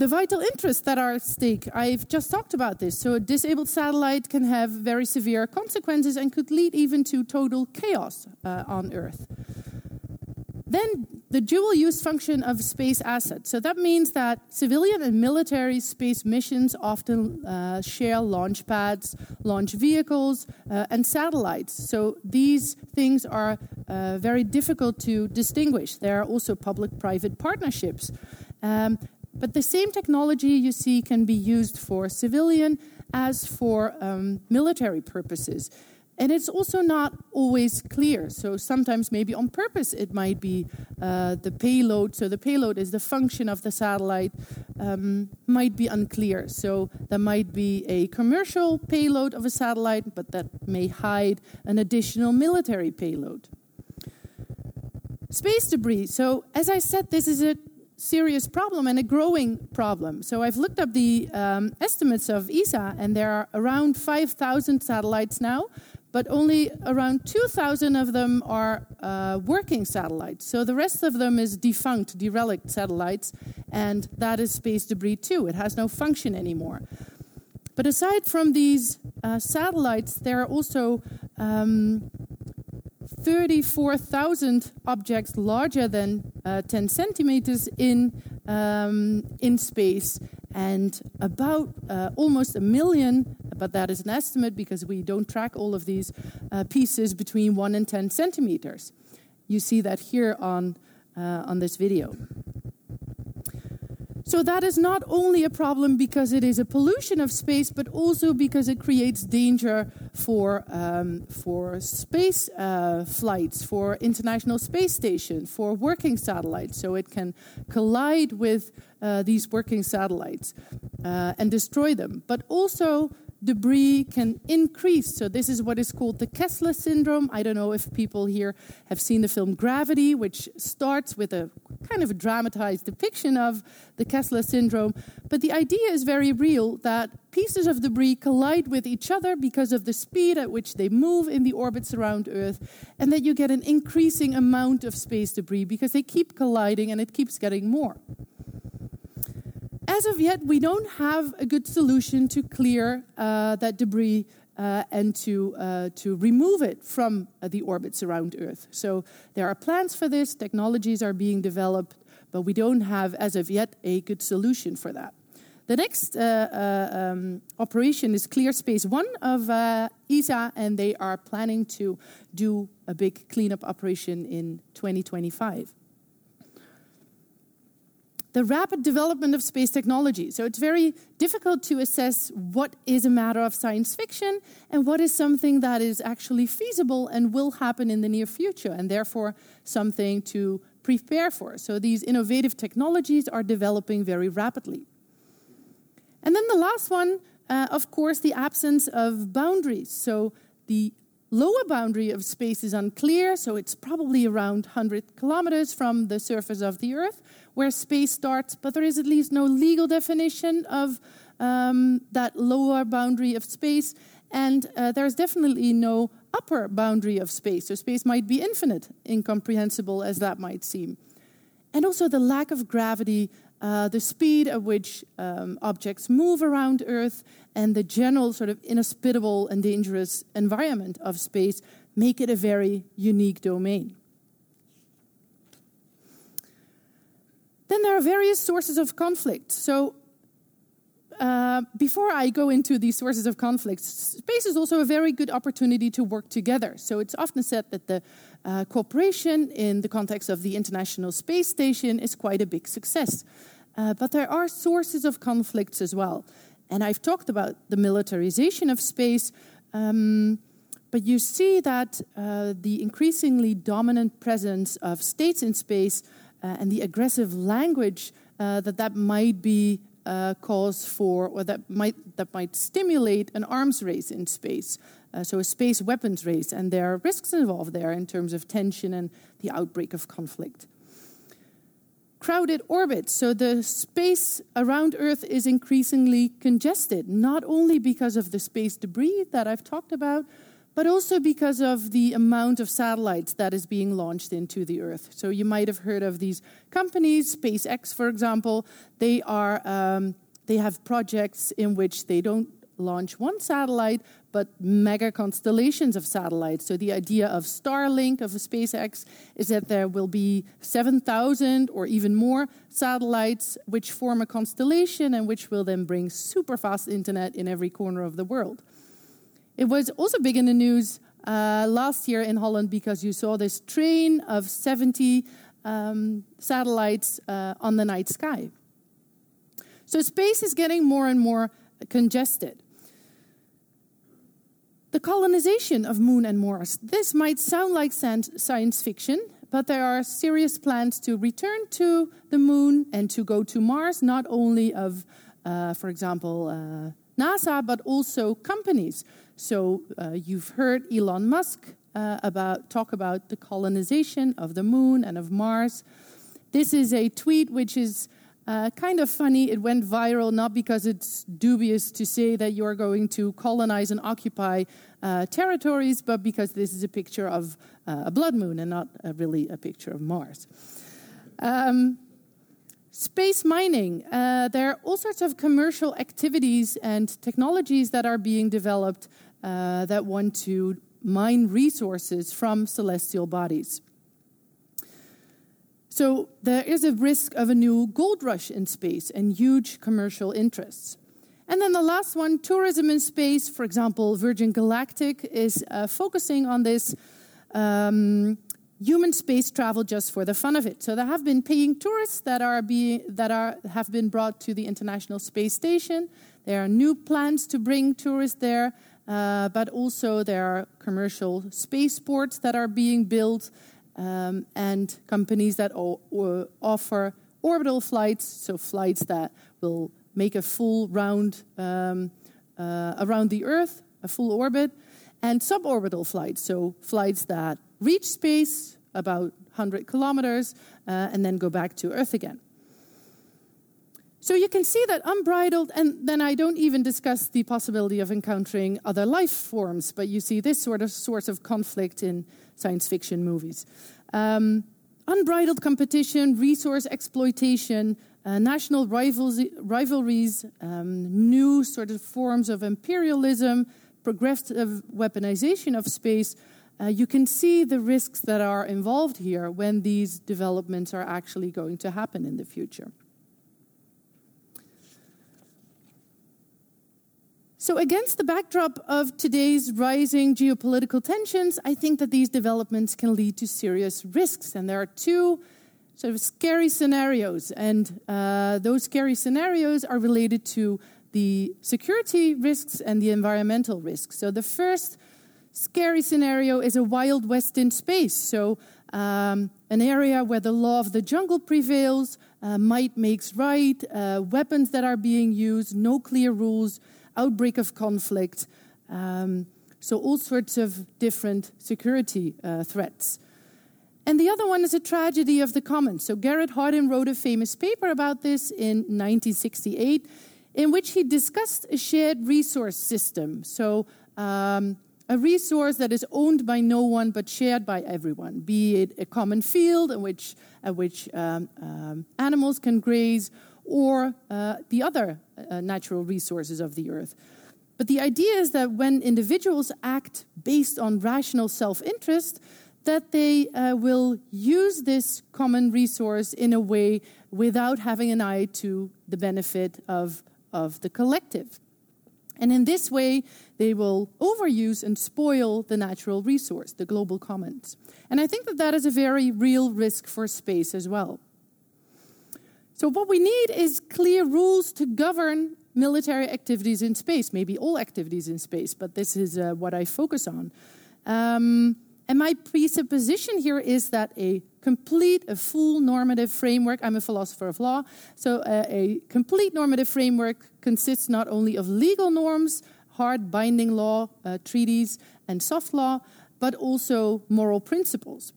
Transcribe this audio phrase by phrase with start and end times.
[0.00, 2.98] The vital interests that are at stake, I've just talked about this.
[2.98, 7.66] So, a disabled satellite can have very severe consequences and could lead even to total
[7.66, 9.26] chaos uh, on Earth.
[10.66, 13.50] Then, the dual use function of space assets.
[13.50, 19.72] So, that means that civilian and military space missions often uh, share launch pads, launch
[19.72, 21.74] vehicles, uh, and satellites.
[21.74, 23.58] So, these things are
[23.90, 25.96] uh, very difficult to distinguish.
[25.96, 28.12] There are also public private partnerships.
[28.62, 28.98] Um,
[29.34, 32.78] but the same technology you see can be used for civilian
[33.12, 35.70] as for um, military purposes.
[36.18, 38.28] And it's also not always clear.
[38.28, 40.66] So sometimes, maybe on purpose, it might be
[41.00, 42.14] uh, the payload.
[42.14, 44.32] So the payload is the function of the satellite,
[44.78, 46.46] um, might be unclear.
[46.46, 51.78] So there might be a commercial payload of a satellite, but that may hide an
[51.78, 53.48] additional military payload.
[55.30, 56.06] Space debris.
[56.06, 57.56] So, as I said, this is a
[57.96, 60.22] serious problem and a growing problem.
[60.22, 65.40] So I've looked up the um, estimates of ESA, and there are around 5,000 satellites
[65.40, 65.66] now,
[66.10, 70.46] but only around 2,000 of them are uh, working satellites.
[70.46, 73.32] So the rest of them is defunct, derelict satellites,
[73.70, 75.46] and that is space debris too.
[75.46, 76.82] It has no function anymore.
[77.76, 81.02] But aside from these uh, satellites, there are also
[81.38, 82.10] um,
[83.22, 90.18] 34,000 objects larger than uh, 10 centimeters in, um, in space,
[90.54, 95.52] and about uh, almost a million, but that is an estimate because we don't track
[95.54, 96.12] all of these
[96.50, 98.92] uh, pieces between 1 and 10 centimeters.
[99.46, 100.76] You see that here on,
[101.16, 102.16] uh, on this video.
[104.30, 107.88] So that is not only a problem because it is a pollution of space, but
[107.88, 115.46] also because it creates danger for um, for space uh, flights, for International Space Station,
[115.46, 116.78] for working satellites.
[116.80, 117.34] So it can
[117.70, 118.70] collide with
[119.02, 120.54] uh, these working satellites
[121.04, 122.22] uh, and destroy them.
[122.28, 123.10] But also
[123.42, 125.14] debris can increase.
[125.14, 127.30] So, this is what is called the Kessler syndrome.
[127.32, 128.54] I don't know if people here
[128.86, 131.50] have seen the film Gravity, which starts with a
[131.88, 133.62] kind of a dramatized depiction of
[133.96, 134.94] the Kessler syndrome.
[135.28, 139.72] But the idea is very real that pieces of debris collide with each other because
[139.72, 143.34] of the speed at which they move in the orbits around Earth, and that you
[143.34, 147.70] get an increasing amount of space debris because they keep colliding and it keeps getting
[147.70, 147.96] more
[149.90, 154.24] as of yet, we don't have a good solution to clear uh, that debris
[154.56, 158.68] uh, and to, uh, to remove it from uh, the orbits around Earth.
[158.70, 159.04] So
[159.34, 161.96] there are plans for this, technologies are being developed,
[162.30, 165.12] but we don't have, as of yet, a good solution for that.
[165.66, 169.50] The next uh, uh, um, operation is Clear Space One of
[170.08, 171.98] ESA, and they are planning to
[172.32, 175.74] do a big cleanup operation in 2025
[178.32, 180.30] the rapid development of space technology.
[180.30, 185.00] So it's very difficult to assess what is a matter of science fiction and what
[185.00, 189.34] is something that is actually feasible and will happen in the near future, and therefore
[189.64, 191.58] something to prepare for.
[191.58, 194.86] So these innovative technologies are developing very rapidly.
[196.22, 199.90] And then the last one, uh, of course, the absence of boundaries.
[199.90, 200.32] So
[200.66, 200.92] the
[201.30, 206.60] lower boundary of space is unclear, so it's probably around 100 kilometers from the surface
[206.60, 207.22] of the Earth
[207.54, 211.00] where space starts, but there is at least no legal definition of
[211.38, 213.94] um, that lower boundary of space,
[214.30, 217.66] and uh, there's definitely no upper boundary of space.
[217.68, 220.96] So space might be infinite, incomprehensible as that might seem.
[221.72, 223.30] And also the lack of gravity,
[223.60, 227.22] uh, the speed at which um, objects move around Earth,
[227.54, 231.60] and the general sort of inhospitable and dangerous environment of space
[231.96, 233.96] make it a very unique domain.
[237.68, 239.52] Then there are various sources of conflict.
[239.52, 239.94] So
[241.20, 245.30] uh, before I go into these sources of conflict, space is also a very good
[245.30, 246.74] opportunity to work together.
[246.76, 248.02] So it's often said that the
[248.44, 253.24] uh, cooperation in the context of the International Space Station is quite a big success.
[253.76, 256.24] Uh, but there are sources of conflicts as well.
[256.70, 259.30] And I've talked about the militarization of space.
[259.74, 260.38] Um,
[260.90, 266.02] but you see that uh, the increasingly dominant presence of states in space
[266.42, 269.78] uh, and the aggressive language that that might be
[270.10, 274.76] uh, cause for, or that might that might stimulate an arms race in space.
[275.14, 278.48] Uh, so a space weapons race, and there are risks involved there in terms of
[278.48, 280.66] tension and the outbreak of conflict.
[282.18, 283.12] Crowded orbits.
[283.12, 289.26] So the space around Earth is increasingly congested, not only because of the space debris
[289.30, 290.24] that I've talked about,
[290.74, 295.10] but also because of the amount of satellites that is being launched into the Earth.
[295.14, 298.66] So you might have heard of these companies, SpaceX, for example.
[298.98, 300.14] They are um,
[300.46, 302.48] they have projects in which they don't
[302.80, 304.00] launch one satellite,
[304.32, 306.66] but mega constellations of satellites.
[306.66, 309.04] So the idea of Starlink of SpaceX
[309.36, 315.28] is that there will be 7,000 or even more satellites which form a constellation and
[315.28, 318.62] which will then bring super fast internet in every corner of the world.
[319.60, 323.36] It was also big in the news uh, last year in Holland because you saw
[323.36, 325.26] this train of 70
[325.66, 328.48] um, satellites uh, on the night sky.
[329.84, 331.50] So space is getting more and more
[331.90, 332.62] congested.
[334.92, 336.78] The colonization of Moon and Mars.
[336.82, 342.38] This might sound like science fiction, but there are serious plans to return to the
[342.38, 345.04] Moon and to go to Mars, not only of,
[345.44, 349.04] uh, for example, uh, NASA, but also companies.
[349.40, 355.02] So uh, you've heard Elon Musk uh, about talk about the colonization of the moon
[355.02, 355.82] and of Mars.
[356.52, 358.08] This is a tweet which is
[358.46, 362.74] Uh, kind of funny, it went viral not because it's dubious to say that you're
[362.74, 364.64] going to colonize and occupy
[365.02, 367.56] uh, territories, but because this is a picture of
[367.86, 370.48] uh, a blood moon and not really a picture of Mars.
[371.38, 371.98] Um,
[372.90, 374.04] space mining.
[374.06, 379.08] Uh, there are all sorts of commercial activities and technologies that are being developed
[379.42, 383.80] uh, that want to mine resources from celestial bodies.
[385.88, 390.30] So there is a risk of a new gold rush in space and huge commercial
[390.32, 390.96] interests.
[391.48, 393.48] And then the last one, tourism in space.
[393.48, 396.94] For example, Virgin Galactic is uh, focusing on this
[397.52, 398.38] um,
[398.80, 400.80] human space travel just for the fun of it.
[400.80, 404.54] So there have been paying tourists that are being that are have been brought to
[404.54, 406.08] the International Space Station.
[406.44, 408.72] There are new plans to bring tourists there,
[409.10, 413.50] uh, but also there are commercial spaceports that are being built
[413.96, 417.12] um, and companies that offer
[417.42, 422.12] orbital flights, so flights that will make a full round um,
[422.56, 424.70] uh, around the Earth, a full orbit,
[425.22, 430.54] and suborbital flights, so flights that reach space about 100 kilometers
[430.86, 432.38] uh, and then go back to Earth again.
[434.22, 438.12] So you can see that unbridled, and then I don't even discuss the possibility of
[438.12, 442.86] encountering other life forms, but you see this sort of source of conflict in science
[442.86, 443.64] fiction movies.
[444.12, 444.64] Um,
[445.08, 447.96] unbridled competition, resource exploitation,
[448.26, 453.66] uh, national rivals, rivalries, um, new sort of forms of imperialism,
[454.04, 456.36] progressive weaponization of space.
[456.78, 461.50] Uh, you can see the risks that are involved here when these developments are actually
[461.50, 462.92] going to happen in the future.
[467.62, 473.14] So, against the backdrop of today's rising geopolitical tensions, I think that these developments can
[473.14, 474.54] lead to serious risks.
[474.54, 475.42] And there are two
[475.94, 477.50] sort of scary scenarios.
[477.50, 480.80] And uh, those scary scenarios are related to
[481.12, 484.16] the security risks and the environmental risks.
[484.16, 484.96] So, the first
[485.52, 488.14] scary scenario is a wild west in space.
[488.14, 488.56] So,
[488.94, 494.22] um, an area where the law of the jungle prevails, uh, might makes right, uh,
[494.24, 496.80] weapons that are being used, no clear rules
[497.20, 498.46] outbreak of conflict.
[498.88, 499.46] Um,
[499.80, 503.18] so, all sorts of different security uh, threats.
[504.06, 506.04] And the other one is a tragedy of the commons.
[506.04, 510.06] So, Garrett Hardin wrote a famous paper about this in 1968,
[510.54, 513.44] in which he discussed a shared resource system.
[513.44, 514.76] So, um,
[515.08, 519.04] a resource that is owned by no one but shared by everyone, be it a
[519.04, 523.30] common field in which, which um, um, animals can graze,
[523.70, 527.14] or uh, the other uh, natural resources of the earth.
[527.78, 532.40] But the idea is that when individuals act based on rational self interest,
[532.84, 538.46] that they uh, will use this common resource in a way without having an eye
[538.46, 541.60] to the benefit of, of the collective.
[542.38, 543.22] And in this way,
[543.58, 547.76] they will overuse and spoil the natural resource, the global commons.
[548.08, 551.20] And I think that that is a very real risk for space as well.
[552.80, 557.76] So, what we need is clear rules to govern military activities in space, maybe all
[557.78, 560.50] activities in space, but this is uh, what I focus on.
[561.04, 561.76] Um,
[562.08, 567.48] and my presupposition here is that a complete, a full normative framework, I'm a philosopher
[567.48, 567.82] of law,
[568.14, 572.62] so uh, a complete normative framework consists not only of legal norms,
[572.92, 576.00] hard binding law, uh, treaties, and soft law,
[576.38, 578.32] but also moral principles.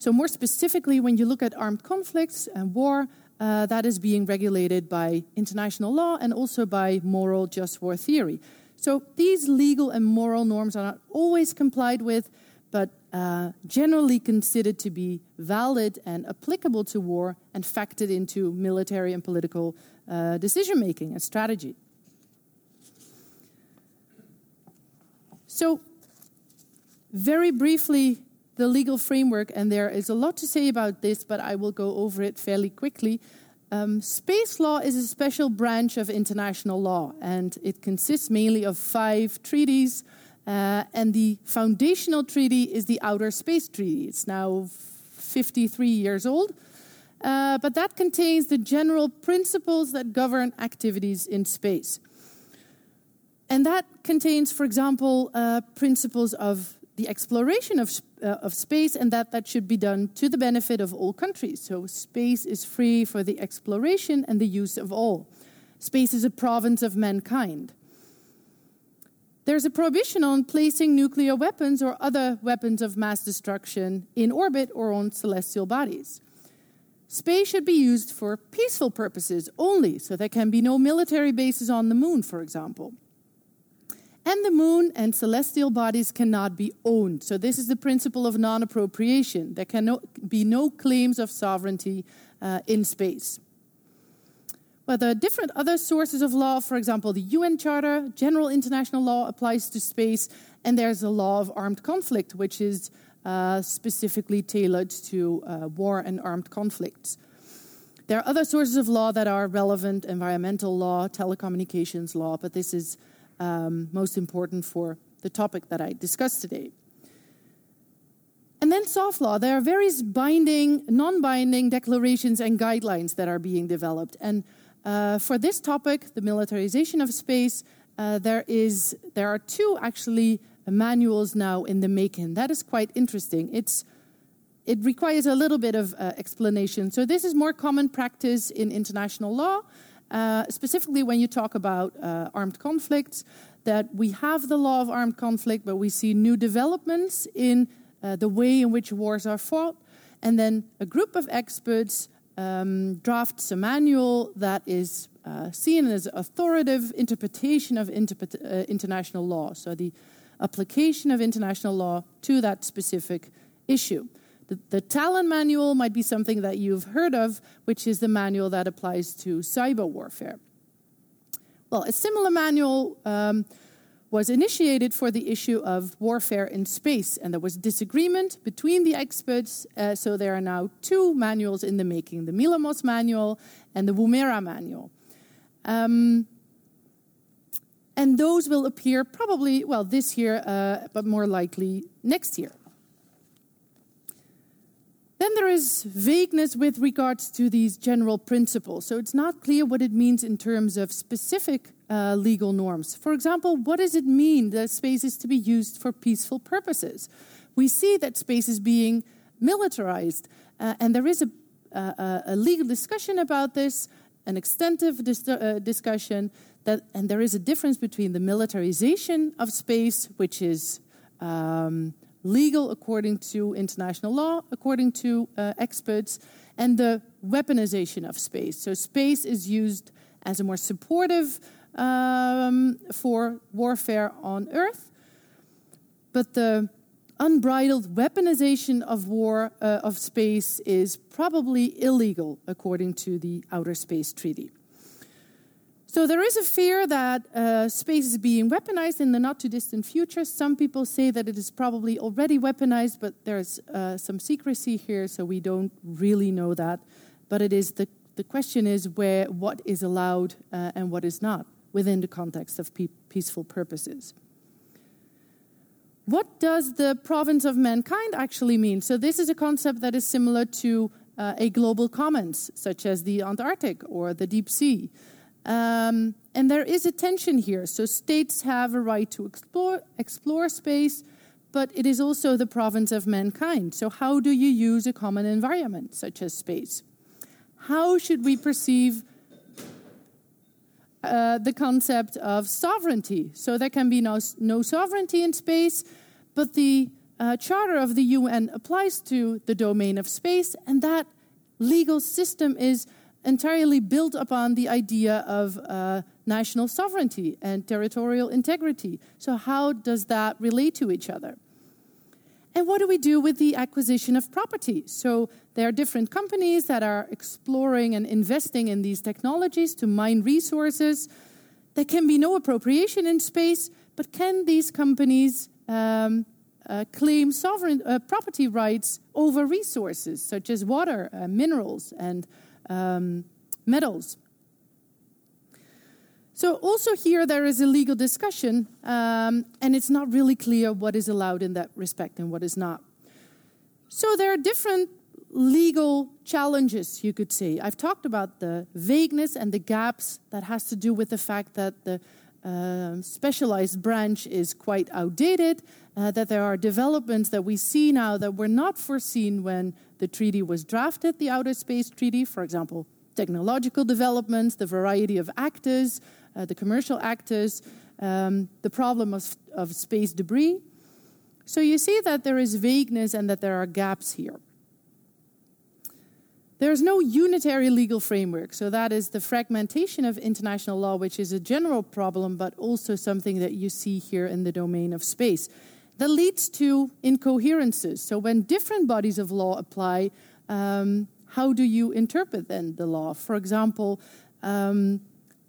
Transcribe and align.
So, 0.00 0.14
more 0.14 0.28
specifically, 0.28 0.98
when 0.98 1.18
you 1.18 1.26
look 1.26 1.42
at 1.42 1.54
armed 1.58 1.82
conflicts 1.82 2.48
and 2.54 2.74
war, 2.74 3.06
uh, 3.38 3.66
that 3.66 3.84
is 3.84 3.98
being 3.98 4.24
regulated 4.24 4.88
by 4.88 5.24
international 5.36 5.92
law 5.92 6.16
and 6.18 6.32
also 6.32 6.64
by 6.64 7.02
moral 7.04 7.46
just 7.46 7.82
war 7.82 7.98
theory. 7.98 8.40
So, 8.76 9.02
these 9.16 9.46
legal 9.46 9.90
and 9.90 10.02
moral 10.02 10.46
norms 10.46 10.74
are 10.74 10.82
not 10.82 11.00
always 11.10 11.52
complied 11.52 12.00
with, 12.00 12.30
but 12.70 12.88
uh, 13.12 13.52
generally 13.66 14.18
considered 14.18 14.78
to 14.78 14.90
be 14.90 15.20
valid 15.36 15.98
and 16.06 16.26
applicable 16.26 16.84
to 16.84 16.98
war 16.98 17.36
and 17.52 17.62
factored 17.62 18.10
into 18.10 18.52
military 18.52 19.12
and 19.12 19.22
political 19.22 19.76
uh, 20.08 20.38
decision 20.38 20.80
making 20.80 21.12
and 21.12 21.20
strategy. 21.20 21.76
So, 25.46 25.78
very 27.12 27.50
briefly, 27.50 28.22
the 28.56 28.68
legal 28.68 28.98
framework, 28.98 29.50
and 29.54 29.70
there 29.70 29.88
is 29.88 30.08
a 30.08 30.14
lot 30.14 30.36
to 30.38 30.46
say 30.46 30.68
about 30.68 31.02
this, 31.02 31.24
but 31.24 31.40
I 31.40 31.54
will 31.54 31.72
go 31.72 31.96
over 31.96 32.22
it 32.22 32.38
fairly 32.38 32.70
quickly. 32.70 33.20
Um, 33.72 34.02
space 34.02 34.58
law 34.58 34.78
is 34.78 34.96
a 34.96 35.06
special 35.06 35.48
branch 35.48 35.96
of 35.96 36.10
international 36.10 36.82
law, 36.82 37.12
and 37.20 37.56
it 37.62 37.82
consists 37.82 38.28
mainly 38.28 38.64
of 38.64 38.76
five 38.76 39.40
treaties. 39.42 40.02
Uh, 40.46 40.84
and 40.92 41.14
the 41.14 41.38
foundational 41.44 42.24
treaty 42.24 42.64
is 42.64 42.86
the 42.86 43.00
Outer 43.02 43.30
Space 43.30 43.68
Treaty. 43.68 44.08
It's 44.08 44.26
now 44.26 44.68
53 45.12 45.88
years 45.88 46.26
old, 46.26 46.52
uh, 47.22 47.58
but 47.58 47.74
that 47.74 47.94
contains 47.94 48.46
the 48.46 48.58
general 48.58 49.08
principles 49.08 49.92
that 49.92 50.12
govern 50.12 50.52
activities 50.58 51.26
in 51.26 51.44
space. 51.44 52.00
And 53.48 53.66
that 53.66 53.84
contains, 54.02 54.52
for 54.52 54.64
example, 54.64 55.30
uh, 55.34 55.60
principles 55.74 56.34
of 56.34 56.74
the 56.96 57.08
exploration 57.08 57.78
of, 57.78 58.00
uh, 58.22 58.38
of 58.42 58.54
space 58.54 58.96
and 58.96 59.10
that 59.12 59.30
that 59.32 59.46
should 59.46 59.66
be 59.66 59.76
done 59.76 60.08
to 60.14 60.28
the 60.28 60.38
benefit 60.38 60.80
of 60.80 60.92
all 60.94 61.12
countries. 61.12 61.60
So 61.60 61.86
space 61.86 62.44
is 62.44 62.64
free 62.64 63.04
for 63.04 63.22
the 63.22 63.40
exploration 63.40 64.24
and 64.28 64.40
the 64.40 64.46
use 64.46 64.76
of 64.76 64.92
all. 64.92 65.26
Space 65.78 66.12
is 66.12 66.24
a 66.24 66.30
province 66.30 66.82
of 66.82 66.96
mankind. 66.96 67.72
There's 69.46 69.64
a 69.64 69.70
prohibition 69.70 70.22
on 70.22 70.44
placing 70.44 70.94
nuclear 70.94 71.34
weapons 71.34 71.82
or 71.82 71.96
other 72.00 72.38
weapons 72.42 72.82
of 72.82 72.96
mass 72.96 73.24
destruction 73.24 74.06
in 74.14 74.30
orbit 74.30 74.70
or 74.74 74.92
on 74.92 75.10
celestial 75.10 75.66
bodies. 75.66 76.20
Space 77.08 77.48
should 77.48 77.64
be 77.64 77.72
used 77.72 78.12
for 78.12 78.36
peaceful 78.36 78.90
purposes 78.90 79.48
only, 79.58 79.98
so 79.98 80.14
there 80.14 80.28
can 80.28 80.50
be 80.50 80.62
no 80.62 80.78
military 80.78 81.32
bases 81.32 81.68
on 81.68 81.88
the 81.88 81.94
moon, 81.94 82.22
for 82.22 82.40
example. 82.40 82.92
And 84.24 84.44
the 84.44 84.50
moon 84.50 84.92
and 84.94 85.14
celestial 85.14 85.70
bodies 85.70 86.12
cannot 86.12 86.56
be 86.56 86.72
owned. 86.84 87.22
So, 87.22 87.38
this 87.38 87.58
is 87.58 87.68
the 87.68 87.76
principle 87.76 88.26
of 88.26 88.38
non 88.38 88.62
appropriation. 88.62 89.54
There 89.54 89.64
can 89.64 89.96
be 90.28 90.44
no 90.44 90.70
claims 90.70 91.18
of 91.18 91.30
sovereignty 91.30 92.04
uh, 92.42 92.60
in 92.66 92.84
space. 92.84 93.40
But 94.84 95.00
there 95.00 95.10
are 95.10 95.14
different 95.14 95.52
other 95.54 95.78
sources 95.78 96.20
of 96.20 96.34
law. 96.34 96.60
For 96.60 96.76
example, 96.76 97.12
the 97.12 97.20
UN 97.20 97.56
Charter, 97.56 98.10
general 98.14 98.48
international 98.48 99.02
law 99.02 99.28
applies 99.28 99.70
to 99.70 99.80
space, 99.80 100.28
and 100.64 100.78
there's 100.78 101.02
a 101.02 101.10
law 101.10 101.40
of 101.40 101.52
armed 101.54 101.82
conflict, 101.82 102.34
which 102.34 102.60
is 102.60 102.90
uh, 103.24 103.62
specifically 103.62 104.42
tailored 104.42 104.90
to 104.90 105.42
uh, 105.46 105.68
war 105.68 106.00
and 106.00 106.20
armed 106.20 106.50
conflicts. 106.50 107.18
There 108.06 108.18
are 108.18 108.26
other 108.26 108.44
sources 108.44 108.76
of 108.76 108.88
law 108.88 109.12
that 109.12 109.28
are 109.28 109.46
relevant 109.46 110.04
environmental 110.04 110.76
law, 110.76 111.06
telecommunications 111.06 112.16
law, 112.16 112.36
but 112.36 112.52
this 112.52 112.74
is 112.74 112.98
um, 113.40 113.88
most 113.92 114.16
important 114.16 114.64
for 114.64 114.98
the 115.22 115.30
topic 115.30 115.68
that 115.68 115.80
I 115.80 115.92
discussed 115.92 116.40
today. 116.40 116.70
And 118.62 118.70
then 118.70 118.86
soft 118.86 119.20
law. 119.20 119.38
There 119.38 119.56
are 119.56 119.60
various 119.62 120.02
binding, 120.02 120.84
non 120.86 121.22
binding 121.22 121.70
declarations 121.70 122.40
and 122.40 122.58
guidelines 122.58 123.16
that 123.16 123.26
are 123.26 123.38
being 123.38 123.66
developed. 123.66 124.16
And 124.20 124.44
uh, 124.84 125.18
for 125.18 125.38
this 125.38 125.60
topic, 125.60 126.14
the 126.14 126.20
militarization 126.20 127.00
of 127.00 127.12
space, 127.12 127.64
uh, 127.96 128.18
there, 128.18 128.44
is, 128.46 128.96
there 129.14 129.28
are 129.28 129.38
two 129.38 129.78
actually 129.80 130.40
manuals 130.66 131.34
now 131.34 131.64
in 131.64 131.80
the 131.80 131.88
making. 131.88 132.34
That 132.34 132.50
is 132.50 132.62
quite 132.62 132.90
interesting. 132.94 133.48
It's, 133.52 133.84
it 134.66 134.78
requires 134.82 135.26
a 135.26 135.34
little 135.34 135.58
bit 135.58 135.74
of 135.74 135.94
uh, 135.98 136.12
explanation. 136.18 136.90
So, 136.90 137.06
this 137.06 137.24
is 137.24 137.34
more 137.34 137.52
common 137.52 137.88
practice 137.88 138.50
in 138.50 138.70
international 138.70 139.34
law, 139.34 139.62
uh, 140.10 140.44
specifically 140.48 141.02
when 141.02 141.20
you 141.20 141.28
talk 141.28 141.54
about 141.54 141.92
uh, 142.02 142.30
armed 142.34 142.58
conflicts. 142.58 143.24
That 143.64 143.94
we 143.94 144.12
have 144.12 144.48
the 144.48 144.56
law 144.56 144.80
of 144.80 144.88
armed 144.88 145.18
conflict, 145.18 145.66
but 145.66 145.76
we 145.76 145.90
see 145.90 146.14
new 146.14 146.36
developments 146.36 147.28
in 147.34 147.68
uh, 148.02 148.16
the 148.16 148.28
way 148.28 148.62
in 148.62 148.70
which 148.70 148.90
wars 148.90 149.26
are 149.26 149.36
fought. 149.36 149.76
And 150.22 150.38
then 150.38 150.64
a 150.80 150.86
group 150.86 151.14
of 151.14 151.28
experts 151.30 152.08
um, 152.38 152.96
drafts 152.96 153.52
a 153.52 153.56
manual 153.56 154.32
that 154.36 154.62
is 154.64 155.08
uh, 155.24 155.50
seen 155.50 155.86
as 155.86 156.08
authoritative 156.12 156.92
interpretation 156.96 157.76
of 157.76 157.90
interpret- 157.90 158.42
uh, 158.42 158.64
international 158.68 159.26
law. 159.26 159.52
So 159.52 159.74
the 159.74 159.92
application 160.40 161.10
of 161.10 161.20
international 161.20 161.76
law 161.76 162.04
to 162.22 162.40
that 162.40 162.64
specific 162.64 163.30
issue. 163.68 164.08
The, 164.50 164.58
the 164.70 164.82
Tallinn 164.82 165.28
manual 165.28 165.76
might 165.76 165.92
be 165.92 166.02
something 166.02 166.42
that 166.42 166.58
you've 166.58 166.82
heard 166.82 167.14
of, 167.14 167.40
which 167.66 167.86
is 167.86 168.00
the 168.00 168.08
manual 168.08 168.50
that 168.50 168.66
applies 168.66 169.14
to 169.22 169.38
cyber 169.38 169.88
warfare. 169.88 170.40
Well, 171.70 171.84
a 171.84 171.92
similar 171.92 172.32
manual 172.32 172.98
um, 173.04 173.46
was 174.10 174.28
initiated 174.28 174.92
for 174.92 175.12
the 175.12 175.30
issue 175.30 175.60
of 175.60 175.94
warfare 176.00 176.44
in 176.44 176.66
space, 176.66 177.16
and 177.16 177.32
there 177.32 177.38
was 177.38 177.56
disagreement 177.56 178.42
between 178.42 178.82
the 178.82 178.92
experts. 178.92 179.68
Uh, 179.76 179.94
so 179.94 180.16
there 180.16 180.34
are 180.34 180.40
now 180.40 180.68
two 180.82 181.14
manuals 181.14 181.62
in 181.62 181.76
the 181.76 181.84
making 181.84 182.24
the 182.24 182.32
MILAMOS 182.32 182.82
manual 182.82 183.38
and 183.72 183.86
the 183.86 183.94
Woomera 183.94 184.42
manual. 184.42 184.90
Um, 185.64 186.26
and 187.96 188.18
those 188.18 188.48
will 188.48 188.66
appear 188.66 189.04
probably, 189.04 189.62
well, 189.62 189.84
this 189.84 190.18
year, 190.18 190.42
uh, 190.44 190.88
but 190.92 191.04
more 191.06 191.28
likely 191.28 191.84
next 192.02 192.36
year. 192.36 192.50
Then 195.20 195.34
there 195.34 195.48
is 195.48 195.82
vagueness 195.82 196.56
with 196.56 196.78
regards 196.78 197.30
to 197.32 197.50
these 197.50 197.76
general 197.76 198.16
principles. 198.16 198.86
So 198.86 198.96
it's 198.96 199.12
not 199.12 199.42
clear 199.42 199.66
what 199.66 199.82
it 199.82 199.92
means 199.92 200.24
in 200.24 200.38
terms 200.38 200.78
of 200.78 200.90
specific 200.90 201.72
uh, 201.90 202.14
legal 202.14 202.54
norms. 202.54 202.96
For 202.96 203.12
example, 203.12 203.58
what 203.58 203.80
does 203.80 203.94
it 203.94 204.06
mean 204.06 204.48
that 204.50 204.70
space 204.70 205.04
is 205.04 205.18
to 205.18 205.28
be 205.28 205.36
used 205.36 205.78
for 205.78 205.92
peaceful 205.92 206.38
purposes? 206.38 207.10
We 207.54 207.68
see 207.68 207.98
that 207.98 208.16
space 208.16 208.48
is 208.48 208.60
being 208.60 209.04
militarized, 209.38 210.26
uh, 210.58 210.76
and 210.80 210.94
there 210.94 211.06
is 211.06 211.20
a, 211.20 212.22
a, 212.26 212.34
legal 212.34 212.66
discussion 212.66 213.18
about 213.18 213.52
this, 213.52 213.88
an 214.24 214.38
extensive 214.38 215.04
dis- 215.04 215.28
uh, 215.28 215.58
discussion, 215.62 216.30
that, 216.64 216.80
and 216.94 217.10
there 217.10 217.20
is 217.20 217.34
a 217.34 217.38
difference 217.38 217.76
between 217.76 218.12
the 218.12 218.20
militarization 218.20 219.34
of 219.38 219.50
space, 219.50 220.08
which 220.16 220.40
is 220.40 220.80
um, 221.20 221.92
legal 222.22 222.70
according 222.70 223.18
to 223.18 223.54
international 223.54 224.14
law, 224.14 224.42
according 224.50 224.92
to 224.92 225.28
uh, 225.36 225.54
experts, 225.58 226.18
and 226.58 226.78
the 226.78 227.02
weaponization 227.26 228.08
of 228.08 228.18
space. 228.18 228.58
So, 228.58 228.74
space 228.74 229.24
is 229.24 229.48
used 229.48 229.92
as 230.24 230.40
a 230.40 230.44
more 230.44 230.56
supportive 230.56 231.40
um, 231.74 232.78
for 232.92 233.40
warfare 233.52 234.12
on 234.22 234.48
Earth, 234.52 234.90
but 236.12 236.34
the 236.34 236.68
unbridled 237.18 237.94
weaponization 237.94 238.82
of 238.82 239.06
war 239.06 239.52
uh, 239.60 239.80
of 239.84 239.98
space 239.98 240.58
is 240.60 240.96
probably 240.96 241.80
illegal 241.82 242.38
according 242.46 242.94
to 242.94 243.18
the 243.18 243.44
Outer 243.52 243.74
Space 243.74 244.12
Treaty. 244.12 244.50
So 245.92 246.06
there 246.06 246.22
is 246.22 246.36
a 246.36 246.44
fear 246.44 246.86
that 246.86 247.26
uh, 247.34 247.68
space 247.68 248.06
is 248.06 248.16
being 248.16 248.48
weaponized 248.48 249.00
in 249.00 249.10
the 249.10 249.18
not 249.18 249.40
too 249.40 249.48
distant 249.48 249.84
future. 249.84 250.24
Some 250.24 250.54
people 250.54 250.86
say 250.86 251.10
that 251.10 251.28
it 251.28 251.36
is 251.36 251.50
probably 251.50 251.98
already 251.98 252.38
weaponized, 252.38 253.00
but 253.00 253.24
there's 253.24 253.58
uh, 253.74 253.96
some 253.96 254.20
secrecy 254.20 254.76
here, 254.76 255.08
so 255.08 255.24
we 255.24 255.40
don't 255.40 255.72
really 255.82 256.30
know 256.30 256.54
that. 256.54 256.78
But 257.28 257.42
it 257.42 257.52
is 257.52 257.72
the, 257.72 257.88
the 258.14 258.22
question 258.22 258.68
is 258.68 258.88
where 258.90 259.24
what 259.24 259.62
is 259.64 259.82
allowed 259.82 260.36
uh, 260.52 260.70
and 260.76 260.92
what 260.92 261.04
is 261.04 261.20
not 261.20 261.44
within 261.72 262.02
the 262.02 262.06
context 262.06 262.60
of 262.60 262.72
pe- 262.72 262.86
peaceful 263.08 263.42
purposes. 263.42 264.14
What 266.04 266.38
does 266.38 266.74
the 266.74 267.00
province 267.02 267.44
of 267.44 267.56
mankind 267.56 268.14
actually 268.14 268.58
mean? 268.58 268.80
So 268.80 268.96
this 268.96 269.18
is 269.18 269.28
a 269.28 269.34
concept 269.34 269.80
that 269.80 269.96
is 269.96 270.06
similar 270.06 270.44
to 270.44 270.92
uh, 271.18 271.34
a 271.36 271.50
global 271.50 271.88
commons, 271.88 272.52
such 272.54 272.86
as 272.86 273.02
the 273.02 273.22
Antarctic 273.22 273.82
or 273.88 274.14
the 274.14 274.28
deep 274.28 274.48
sea. 274.48 274.88
Um, 275.44 276.14
and 276.34 276.50
there 276.50 276.62
is 276.62 276.86
a 276.86 276.92
tension 276.92 277.38
here. 277.38 277.66
So 277.66 277.86
states 277.86 278.42
have 278.42 278.74
a 278.74 278.80
right 278.80 279.10
to 279.12 279.26
explore, 279.26 279.82
explore 279.98 280.48
space, 280.48 281.02
but 281.52 281.70
it 281.74 281.86
is 281.86 282.00
also 282.00 282.36
the 282.36 282.46
province 282.46 282.92
of 282.92 283.06
mankind. 283.06 283.74
So, 283.74 283.90
how 283.90 284.20
do 284.20 284.30
you 284.30 284.48
use 284.48 284.86
a 284.86 284.92
common 284.92 285.26
environment 285.26 285.94
such 285.94 286.22
as 286.22 286.34
space? 286.34 286.82
How 287.56 287.98
should 287.98 288.24
we 288.24 288.36
perceive 288.36 289.02
uh, 291.02 291.38
the 291.38 291.52
concept 291.52 292.16
of 292.18 292.48
sovereignty? 292.48 293.30
So, 293.34 293.58
there 293.58 293.70
can 293.70 293.90
be 293.90 294.00
no, 294.00 294.18
no 294.38 294.62
sovereignty 294.62 295.22
in 295.22 295.32
space, 295.32 295.82
but 296.34 296.54
the 296.54 296.90
uh, 297.18 297.36
Charter 297.36 297.76
of 297.76 297.96
the 297.96 298.02
UN 298.02 298.50
applies 298.52 299.00
to 299.02 299.40
the 299.46 299.54
domain 299.54 299.98
of 299.98 300.08
space, 300.08 300.54
and 300.66 300.82
that 300.82 301.06
legal 301.58 302.00
system 302.00 302.56
is 302.56 302.86
entirely 303.24 303.80
built 303.80 304.14
upon 304.14 304.54
the 304.54 304.68
idea 304.68 305.24
of 305.26 305.58
uh, 305.58 306.02
national 306.26 306.68
sovereignty 306.68 307.36
and 307.42 307.66
territorial 307.66 308.28
integrity. 308.28 308.98
So, 309.18 309.36
how 309.36 309.72
does 309.72 310.06
that 310.06 310.36
relate 310.40 310.74
to 310.76 310.90
each 310.90 311.10
other? 311.10 311.36
And 312.54 312.66
what 312.66 312.78
do 312.78 312.88
we 312.88 312.98
do 312.98 313.20
with 313.20 313.38
the 313.38 313.54
acquisition 313.54 314.16
of 314.16 314.32
property? 314.32 314.84
So, 314.86 315.28
there 315.54 315.68
are 315.68 315.72
different 315.72 316.10
companies 316.10 316.66
that 316.66 316.82
are 316.82 317.06
exploring 317.10 317.94
and 317.94 318.06
investing 318.06 318.68
in 318.68 318.82
these 318.82 319.00
technologies 319.00 319.74
to 319.76 319.86
mine 319.86 320.22
resources. 320.22 321.08
There 321.74 321.84
can 321.84 322.06
be 322.06 322.18
no 322.18 322.34
appropriation 322.36 323.06
in 323.06 323.20
space, 323.20 323.70
but 323.96 324.12
can 324.12 324.46
these 324.46 324.70
companies 324.70 325.48
um, 325.68 326.26
uh, 326.68 326.84
claim 326.92 327.32
sovereign 327.32 327.82
uh, 327.84 327.98
property 327.98 328.46
rights 328.48 329.00
over 329.14 329.44
resources 329.44 330.24
such 330.24 330.50
as 330.50 330.64
water, 330.64 331.10
uh, 331.12 331.26
minerals, 331.26 331.92
and 331.98 332.26
um, 332.70 333.24
metals. 333.66 334.16
So, 336.32 336.54
also 336.54 336.96
here 336.96 337.26
there 337.26 337.44
is 337.44 337.60
a 337.60 337.66
legal 337.66 337.94
discussion, 337.94 338.66
um, 338.82 339.44
and 339.60 339.76
it's 339.76 339.90
not 339.90 340.10
really 340.10 340.34
clear 340.34 340.72
what 340.72 340.96
is 340.96 341.06
allowed 341.06 341.42
in 341.42 341.52
that 341.52 341.70
respect 341.76 342.18
and 342.18 342.30
what 342.30 342.42
is 342.42 342.56
not. 342.56 342.80
So, 343.90 344.16
there 344.16 344.32
are 344.32 344.38
different 344.38 344.88
legal 345.30 346.08
challenges, 346.24 347.04
you 347.04 347.12
could 347.12 347.30
say. 347.30 347.60
I've 347.60 347.76
talked 347.76 348.06
about 348.06 348.40
the 348.40 348.66
vagueness 348.74 349.36
and 349.36 349.52
the 349.52 349.58
gaps 349.58 350.20
that 350.30 350.44
has 350.44 350.64
to 350.68 350.76
do 350.76 350.94
with 350.94 351.10
the 351.10 351.18
fact 351.18 351.54
that 351.54 351.84
the 351.84 352.00
uh, 352.44 353.02
specialized 353.02 353.82
branch 353.82 354.26
is 354.26 354.54
quite 354.54 354.88
outdated, 354.92 355.62
uh, 355.96 356.10
that 356.10 356.28
there 356.28 356.42
are 356.42 356.56
developments 356.56 357.28
that 357.30 357.44
we 357.44 357.56
see 357.56 357.92
now 357.92 358.16
that 358.16 358.34
were 358.36 358.48
not 358.48 358.78
foreseen 358.78 359.42
when 359.42 359.74
the 359.98 360.08
treaty 360.08 360.42
was 360.42 360.64
drafted, 360.64 361.18
the 361.18 361.28
Outer 361.28 361.54
Space 361.54 361.90
Treaty, 361.90 362.24
for 362.24 362.42
example, 362.42 362.86
technological 363.14 363.84
developments, 363.84 364.54
the 364.54 364.66
variety 364.66 365.18
of 365.18 365.28
actors, 365.36 366.00
uh, 366.34 366.44
the 366.44 366.54
commercial 366.54 366.98
actors, 367.00 367.62
um, 368.00 368.48
the 368.62 368.70
problem 368.70 369.12
of, 369.12 369.36
of 369.54 369.74
space 369.74 370.12
debris. 370.12 370.60
So 371.44 371.60
you 371.60 371.78
see 371.78 372.00
that 372.04 372.24
there 372.24 372.38
is 372.38 372.54
vagueness 372.54 373.12
and 373.12 373.28
that 373.28 373.40
there 373.40 373.60
are 373.60 373.66
gaps 373.66 374.12
here. 374.12 374.40
There's 376.60 376.82
no 376.82 377.00
unitary 377.00 377.70
legal 377.70 378.00
framework, 378.00 378.52
so 378.52 378.68
that 378.68 378.92
is 378.92 379.08
the 379.08 379.20
fragmentation 379.20 380.04
of 380.04 380.18
international 380.18 380.78
law, 380.78 380.94
which 380.96 381.18
is 381.18 381.32
a 381.32 381.40
general 381.40 381.82
problem, 381.82 382.36
but 382.36 382.52
also 382.58 382.96
something 382.96 383.38
that 383.38 383.52
you 383.52 383.70
see 383.70 383.98
here 383.98 384.26
in 384.26 384.44
the 384.44 384.52
domain 384.52 384.92
of 384.92 385.02
space. 385.02 385.48
That 385.96 386.08
leads 386.08 386.50
to 386.50 386.90
incoherences. 387.02 388.02
So 388.02 388.18
when 388.18 388.42
different 388.42 388.88
bodies 388.88 389.18
of 389.18 389.30
law 389.30 389.56
apply, 389.56 390.10
um, 390.50 391.08
how 391.28 391.54
do 391.54 391.62
you 391.62 391.92
interpret 391.92 392.48
then 392.48 392.76
the 392.76 392.86
law? 392.86 393.14
For 393.14 393.36
example, 393.36 393.98
um, 394.42 395.00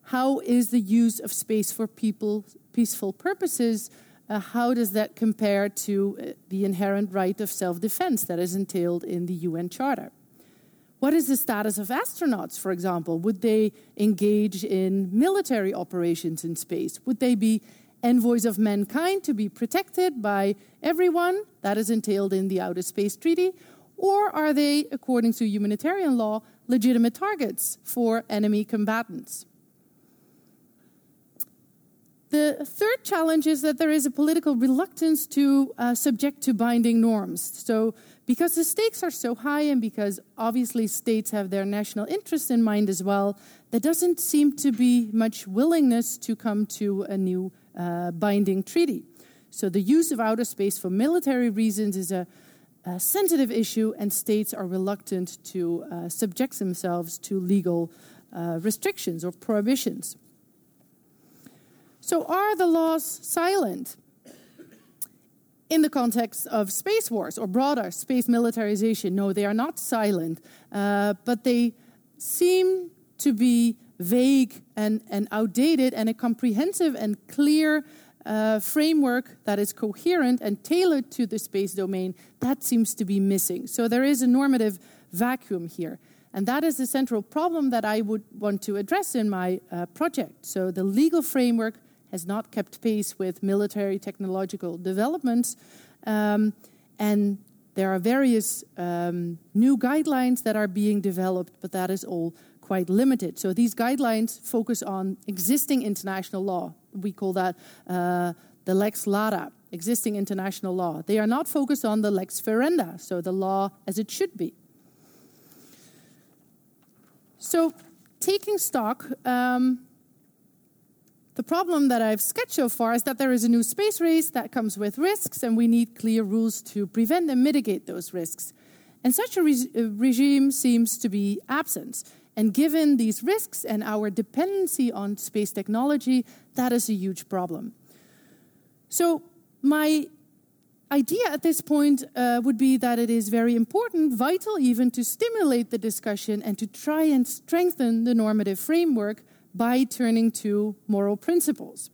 how 0.04 0.40
is 0.40 0.72
the 0.72 0.80
use 0.80 1.20
of 1.20 1.34
space 1.34 1.74
for 1.74 1.88
people 1.88 2.46
peaceful 2.72 3.12
purposes? 3.12 3.90
Uh, 4.30 4.40
how 4.40 4.74
does 4.74 4.94
that 4.94 5.18
compare 5.18 5.68
to 5.68 6.18
uh, 6.22 6.26
the 6.48 6.64
inherent 6.64 7.12
right 7.12 7.42
of 7.42 7.52
self-defense 7.52 8.24
that 8.24 8.40
is 8.40 8.56
entailed 8.56 9.04
in 9.04 9.26
the 9.26 9.34
UN 9.34 9.68
Charter? 9.68 10.14
What 11.02 11.16
is 11.16 11.28
the 11.28 11.36
status 11.36 11.80
of 11.80 11.88
astronauts, 11.88 12.60
for 12.60 12.72
example? 12.72 13.18
Would 13.18 13.42
they 13.42 13.74
engage 13.98 14.64
in 14.64 15.10
military 15.12 15.74
operations 15.74 16.44
in 16.44 16.56
space? 16.56 17.00
Would 17.08 17.20
they 17.20 17.34
be 17.34 17.64
envoys 18.04 18.46
of 18.46 18.60
mankind 18.60 19.24
to 19.24 19.34
be 19.34 19.50
protected 19.50 20.22
by 20.22 20.56
everyone? 20.84 21.42
That 21.64 21.80
is 21.80 21.90
entailed 21.90 22.34
in 22.34 22.50
the 22.50 22.62
Outer 22.62 22.84
Space 22.84 23.18
Treaty. 23.18 23.50
Or 23.98 24.30
are 24.30 24.54
they, 24.54 24.86
according 24.92 25.34
to 25.34 25.46
humanitarian 25.48 26.20
law, 26.20 26.44
legitimate 26.68 27.16
targets 27.16 27.80
for 27.84 28.24
enemy 28.30 28.64
combatants? 28.64 29.48
The 32.30 32.64
third 32.64 33.04
challenge 33.04 33.48
is 33.48 33.64
that 33.64 33.80
there 33.80 33.90
is 33.90 34.06
a 34.06 34.12
political 34.12 34.56
reluctance 34.56 35.26
to 35.28 35.74
uh, 35.80 35.96
subject 35.96 36.42
to 36.44 36.54
binding 36.54 37.02
norms. 37.02 37.42
So, 37.42 37.96
because 38.32 38.56
the 38.56 38.64
stakes 38.64 39.04
are 39.04 39.12
so 39.12 39.36
high 39.36 39.64
and 39.64 39.82
because 39.82 40.18
obviously 40.38 40.88
states 40.88 41.32
have 41.32 41.50
their 41.50 41.66
national 41.66 42.06
interests 42.06 42.50
in 42.50 42.64
mind 42.64 42.90
as 42.90 43.04
well, 43.04 43.38
there 43.72 43.80
doesn't 43.82 44.22
seem 44.22 44.56
to 44.56 44.72
be 44.72 45.10
much 45.12 45.48
willingness 45.48 46.18
to 46.18 46.34
come 46.34 46.66
to 46.66 47.04
a 47.10 47.18
new 47.18 47.52
uh, 47.78 48.10
binding 48.12 48.64
treaty. 48.64 49.04
So, 49.50 49.68
the 49.68 49.82
use 49.82 50.14
of 50.14 50.22
outer 50.22 50.46
space 50.46 50.80
for 50.80 50.90
military 50.90 51.50
reasons 51.50 51.98
is 51.98 52.10
a, 52.14 52.26
a 52.86 53.02
sensitive 53.02 53.52
issue, 53.52 53.94
and 54.00 54.14
states 54.14 54.54
are 54.54 54.66
reluctant 54.66 55.38
to 55.48 55.84
uh, 55.92 56.08
subject 56.08 56.58
themselves 56.58 57.18
to 57.28 57.38
legal 57.38 57.92
uh, 58.34 58.60
restrictions 58.62 59.26
or 59.26 59.34
prohibitions. 59.34 60.16
So, 62.00 62.24
are 62.28 62.56
the 62.56 62.68
laws 62.68 63.04
silent 63.04 63.98
in 65.72 65.82
the 65.82 65.90
context 65.90 66.48
of 66.48 66.70
space 66.70 67.10
wars 67.10 67.38
or 67.38 67.48
broader 67.48 67.90
space 67.92 68.28
militarization? 68.28 69.16
No, 69.16 69.32
they 69.32 69.46
are 69.46 69.54
not 69.54 69.80
silent, 69.80 70.42
uh, 70.72 71.14
but 71.24 71.46
they 71.46 71.74
seem 72.18 72.92
to 73.18 73.32
be 73.34 73.78
vague 73.98 74.62
and, 74.76 75.02
and 75.10 75.28
outdated, 75.32 75.94
and 75.94 76.10
a 76.10 76.14
comprehensive 76.14 76.94
and 76.96 77.16
clear 77.28 77.86
uh, 78.26 78.60
framework 78.60 79.38
that 79.46 79.60
is 79.60 79.72
coherent 79.72 80.42
and 80.42 80.62
tailored 80.64 81.10
to 81.12 81.26
the 81.26 81.40
space 81.40 81.74
domain 81.74 82.14
that 82.42 82.64
seems 82.64 82.94
to 82.96 83.06
be 83.06 83.20
missing. 83.20 83.66
So, 83.66 83.88
there 83.88 84.04
is 84.04 84.22
a 84.22 84.28
normative 84.28 84.78
vacuum 85.14 85.70
here. 85.70 86.00
And 86.34 86.46
that 86.48 86.64
is 86.64 86.78
the 86.78 86.86
central 86.86 87.22
problem 87.22 87.72
that 87.72 87.84
I 87.84 88.02
would 88.02 88.24
want 88.38 88.62
to 88.64 88.78
address 88.78 89.16
in 89.16 89.30
my 89.30 89.60
uh, 89.72 89.86
project. 89.88 90.46
So, 90.46 90.72
the 90.72 90.84
legal 90.84 91.22
framework 91.22 91.76
has 92.12 92.26
not 92.26 92.52
kept 92.52 92.82
pace 92.82 93.18
with 93.18 93.42
military 93.42 93.98
technological 94.00 94.78
developments. 94.78 95.56
Um, 96.06 96.54
and 97.00 97.38
there 97.76 97.94
are 97.94 98.00
various 98.00 98.64
um, 98.78 99.40
new 99.54 99.78
guidelines 99.78 100.44
that 100.44 100.56
are 100.56 100.68
being 100.68 101.02
developed, 101.02 101.54
but 101.62 101.72
that 101.72 101.90
is 101.90 102.04
all 102.04 102.34
quite 102.62 102.90
limited. 102.90 103.40
So 103.40 103.54
these 103.54 103.74
guidelines 103.74 104.40
focus 104.40 104.84
on 104.84 105.18
existing 105.28 105.84
international 105.84 106.44
law. 106.44 106.74
We 106.94 107.12
call 107.12 107.34
that 107.34 107.56
uh, 107.88 108.34
the 108.66 108.74
lex 108.74 109.08
lata, 109.08 109.52
existing 109.72 110.16
international 110.16 110.76
law. 110.76 111.02
They 111.06 111.18
are 111.20 111.28
not 111.28 111.48
focused 111.48 111.86
on 111.86 112.02
the 112.02 112.12
lex 112.12 112.40
ferenda, 112.40 112.98
so 112.98 113.22
the 113.22 113.32
law 113.32 113.72
as 113.88 113.98
it 113.98 114.12
should 114.12 114.38
be. 114.38 114.54
So, 117.40 117.74
taking 118.20 118.58
stock, 118.58 119.06
um, 119.26 119.80
the 121.36 121.44
problem 121.44 121.88
that 121.88 122.02
I've 122.02 122.22
sketched 122.22 122.54
so 122.54 122.68
far 122.68 122.94
is 122.94 123.04
that 123.04 123.18
there 123.18 123.32
is 123.32 123.44
a 123.44 123.50
new 123.50 123.64
space 123.64 124.02
race 124.02 124.30
that 124.32 124.52
comes 124.52 124.78
with 124.78 124.98
risks, 124.98 125.44
and 125.44 125.56
we 125.56 125.68
need 125.68 125.96
clear 125.96 126.24
rules 126.24 126.62
to 126.64 126.86
prevent 126.86 127.30
and 127.30 127.44
mitigate 127.44 127.88
those 127.88 128.14
risks. 128.14 128.54
And 129.04 129.16
such 129.16 129.38
a 129.38 129.44
re- 129.44 129.68
regime 129.76 130.52
seems 130.52 130.98
to 130.98 131.10
be 131.10 131.40
absent. 131.48 132.04
And 132.36 132.54
given 132.54 132.98
these 132.98 133.24
risks 133.24 133.64
and 133.64 133.84
our 133.84 134.10
dependency 134.10 134.92
on 134.92 135.18
space 135.18 135.52
technology, 135.52 136.26
that 136.56 136.74
is 136.74 136.90
a 136.90 136.94
huge 136.94 137.28
problem. 137.30 137.74
So, 138.90 139.24
my 139.62 140.08
idea 140.92 141.26
at 141.30 141.42
this 141.42 141.62
point 141.62 142.04
uh, 142.16 142.42
would 142.44 142.58
be 142.58 142.76
that 142.78 143.00
it 143.00 143.10
is 143.10 143.30
very 143.30 143.56
important, 143.56 144.14
vital 144.14 144.60
even, 144.60 144.92
to 144.92 145.04
stimulate 145.04 145.72
the 145.72 145.78
discussion 145.78 146.42
and 146.44 146.58
to 146.58 146.68
try 146.68 147.04
and 147.04 147.26
strengthen 147.26 148.04
the 148.04 148.14
normative 148.14 148.60
framework 148.60 149.24
by 149.54 149.84
turning 149.84 150.32
to 150.32 150.76
moral 150.88 151.18
principles. 151.18 151.90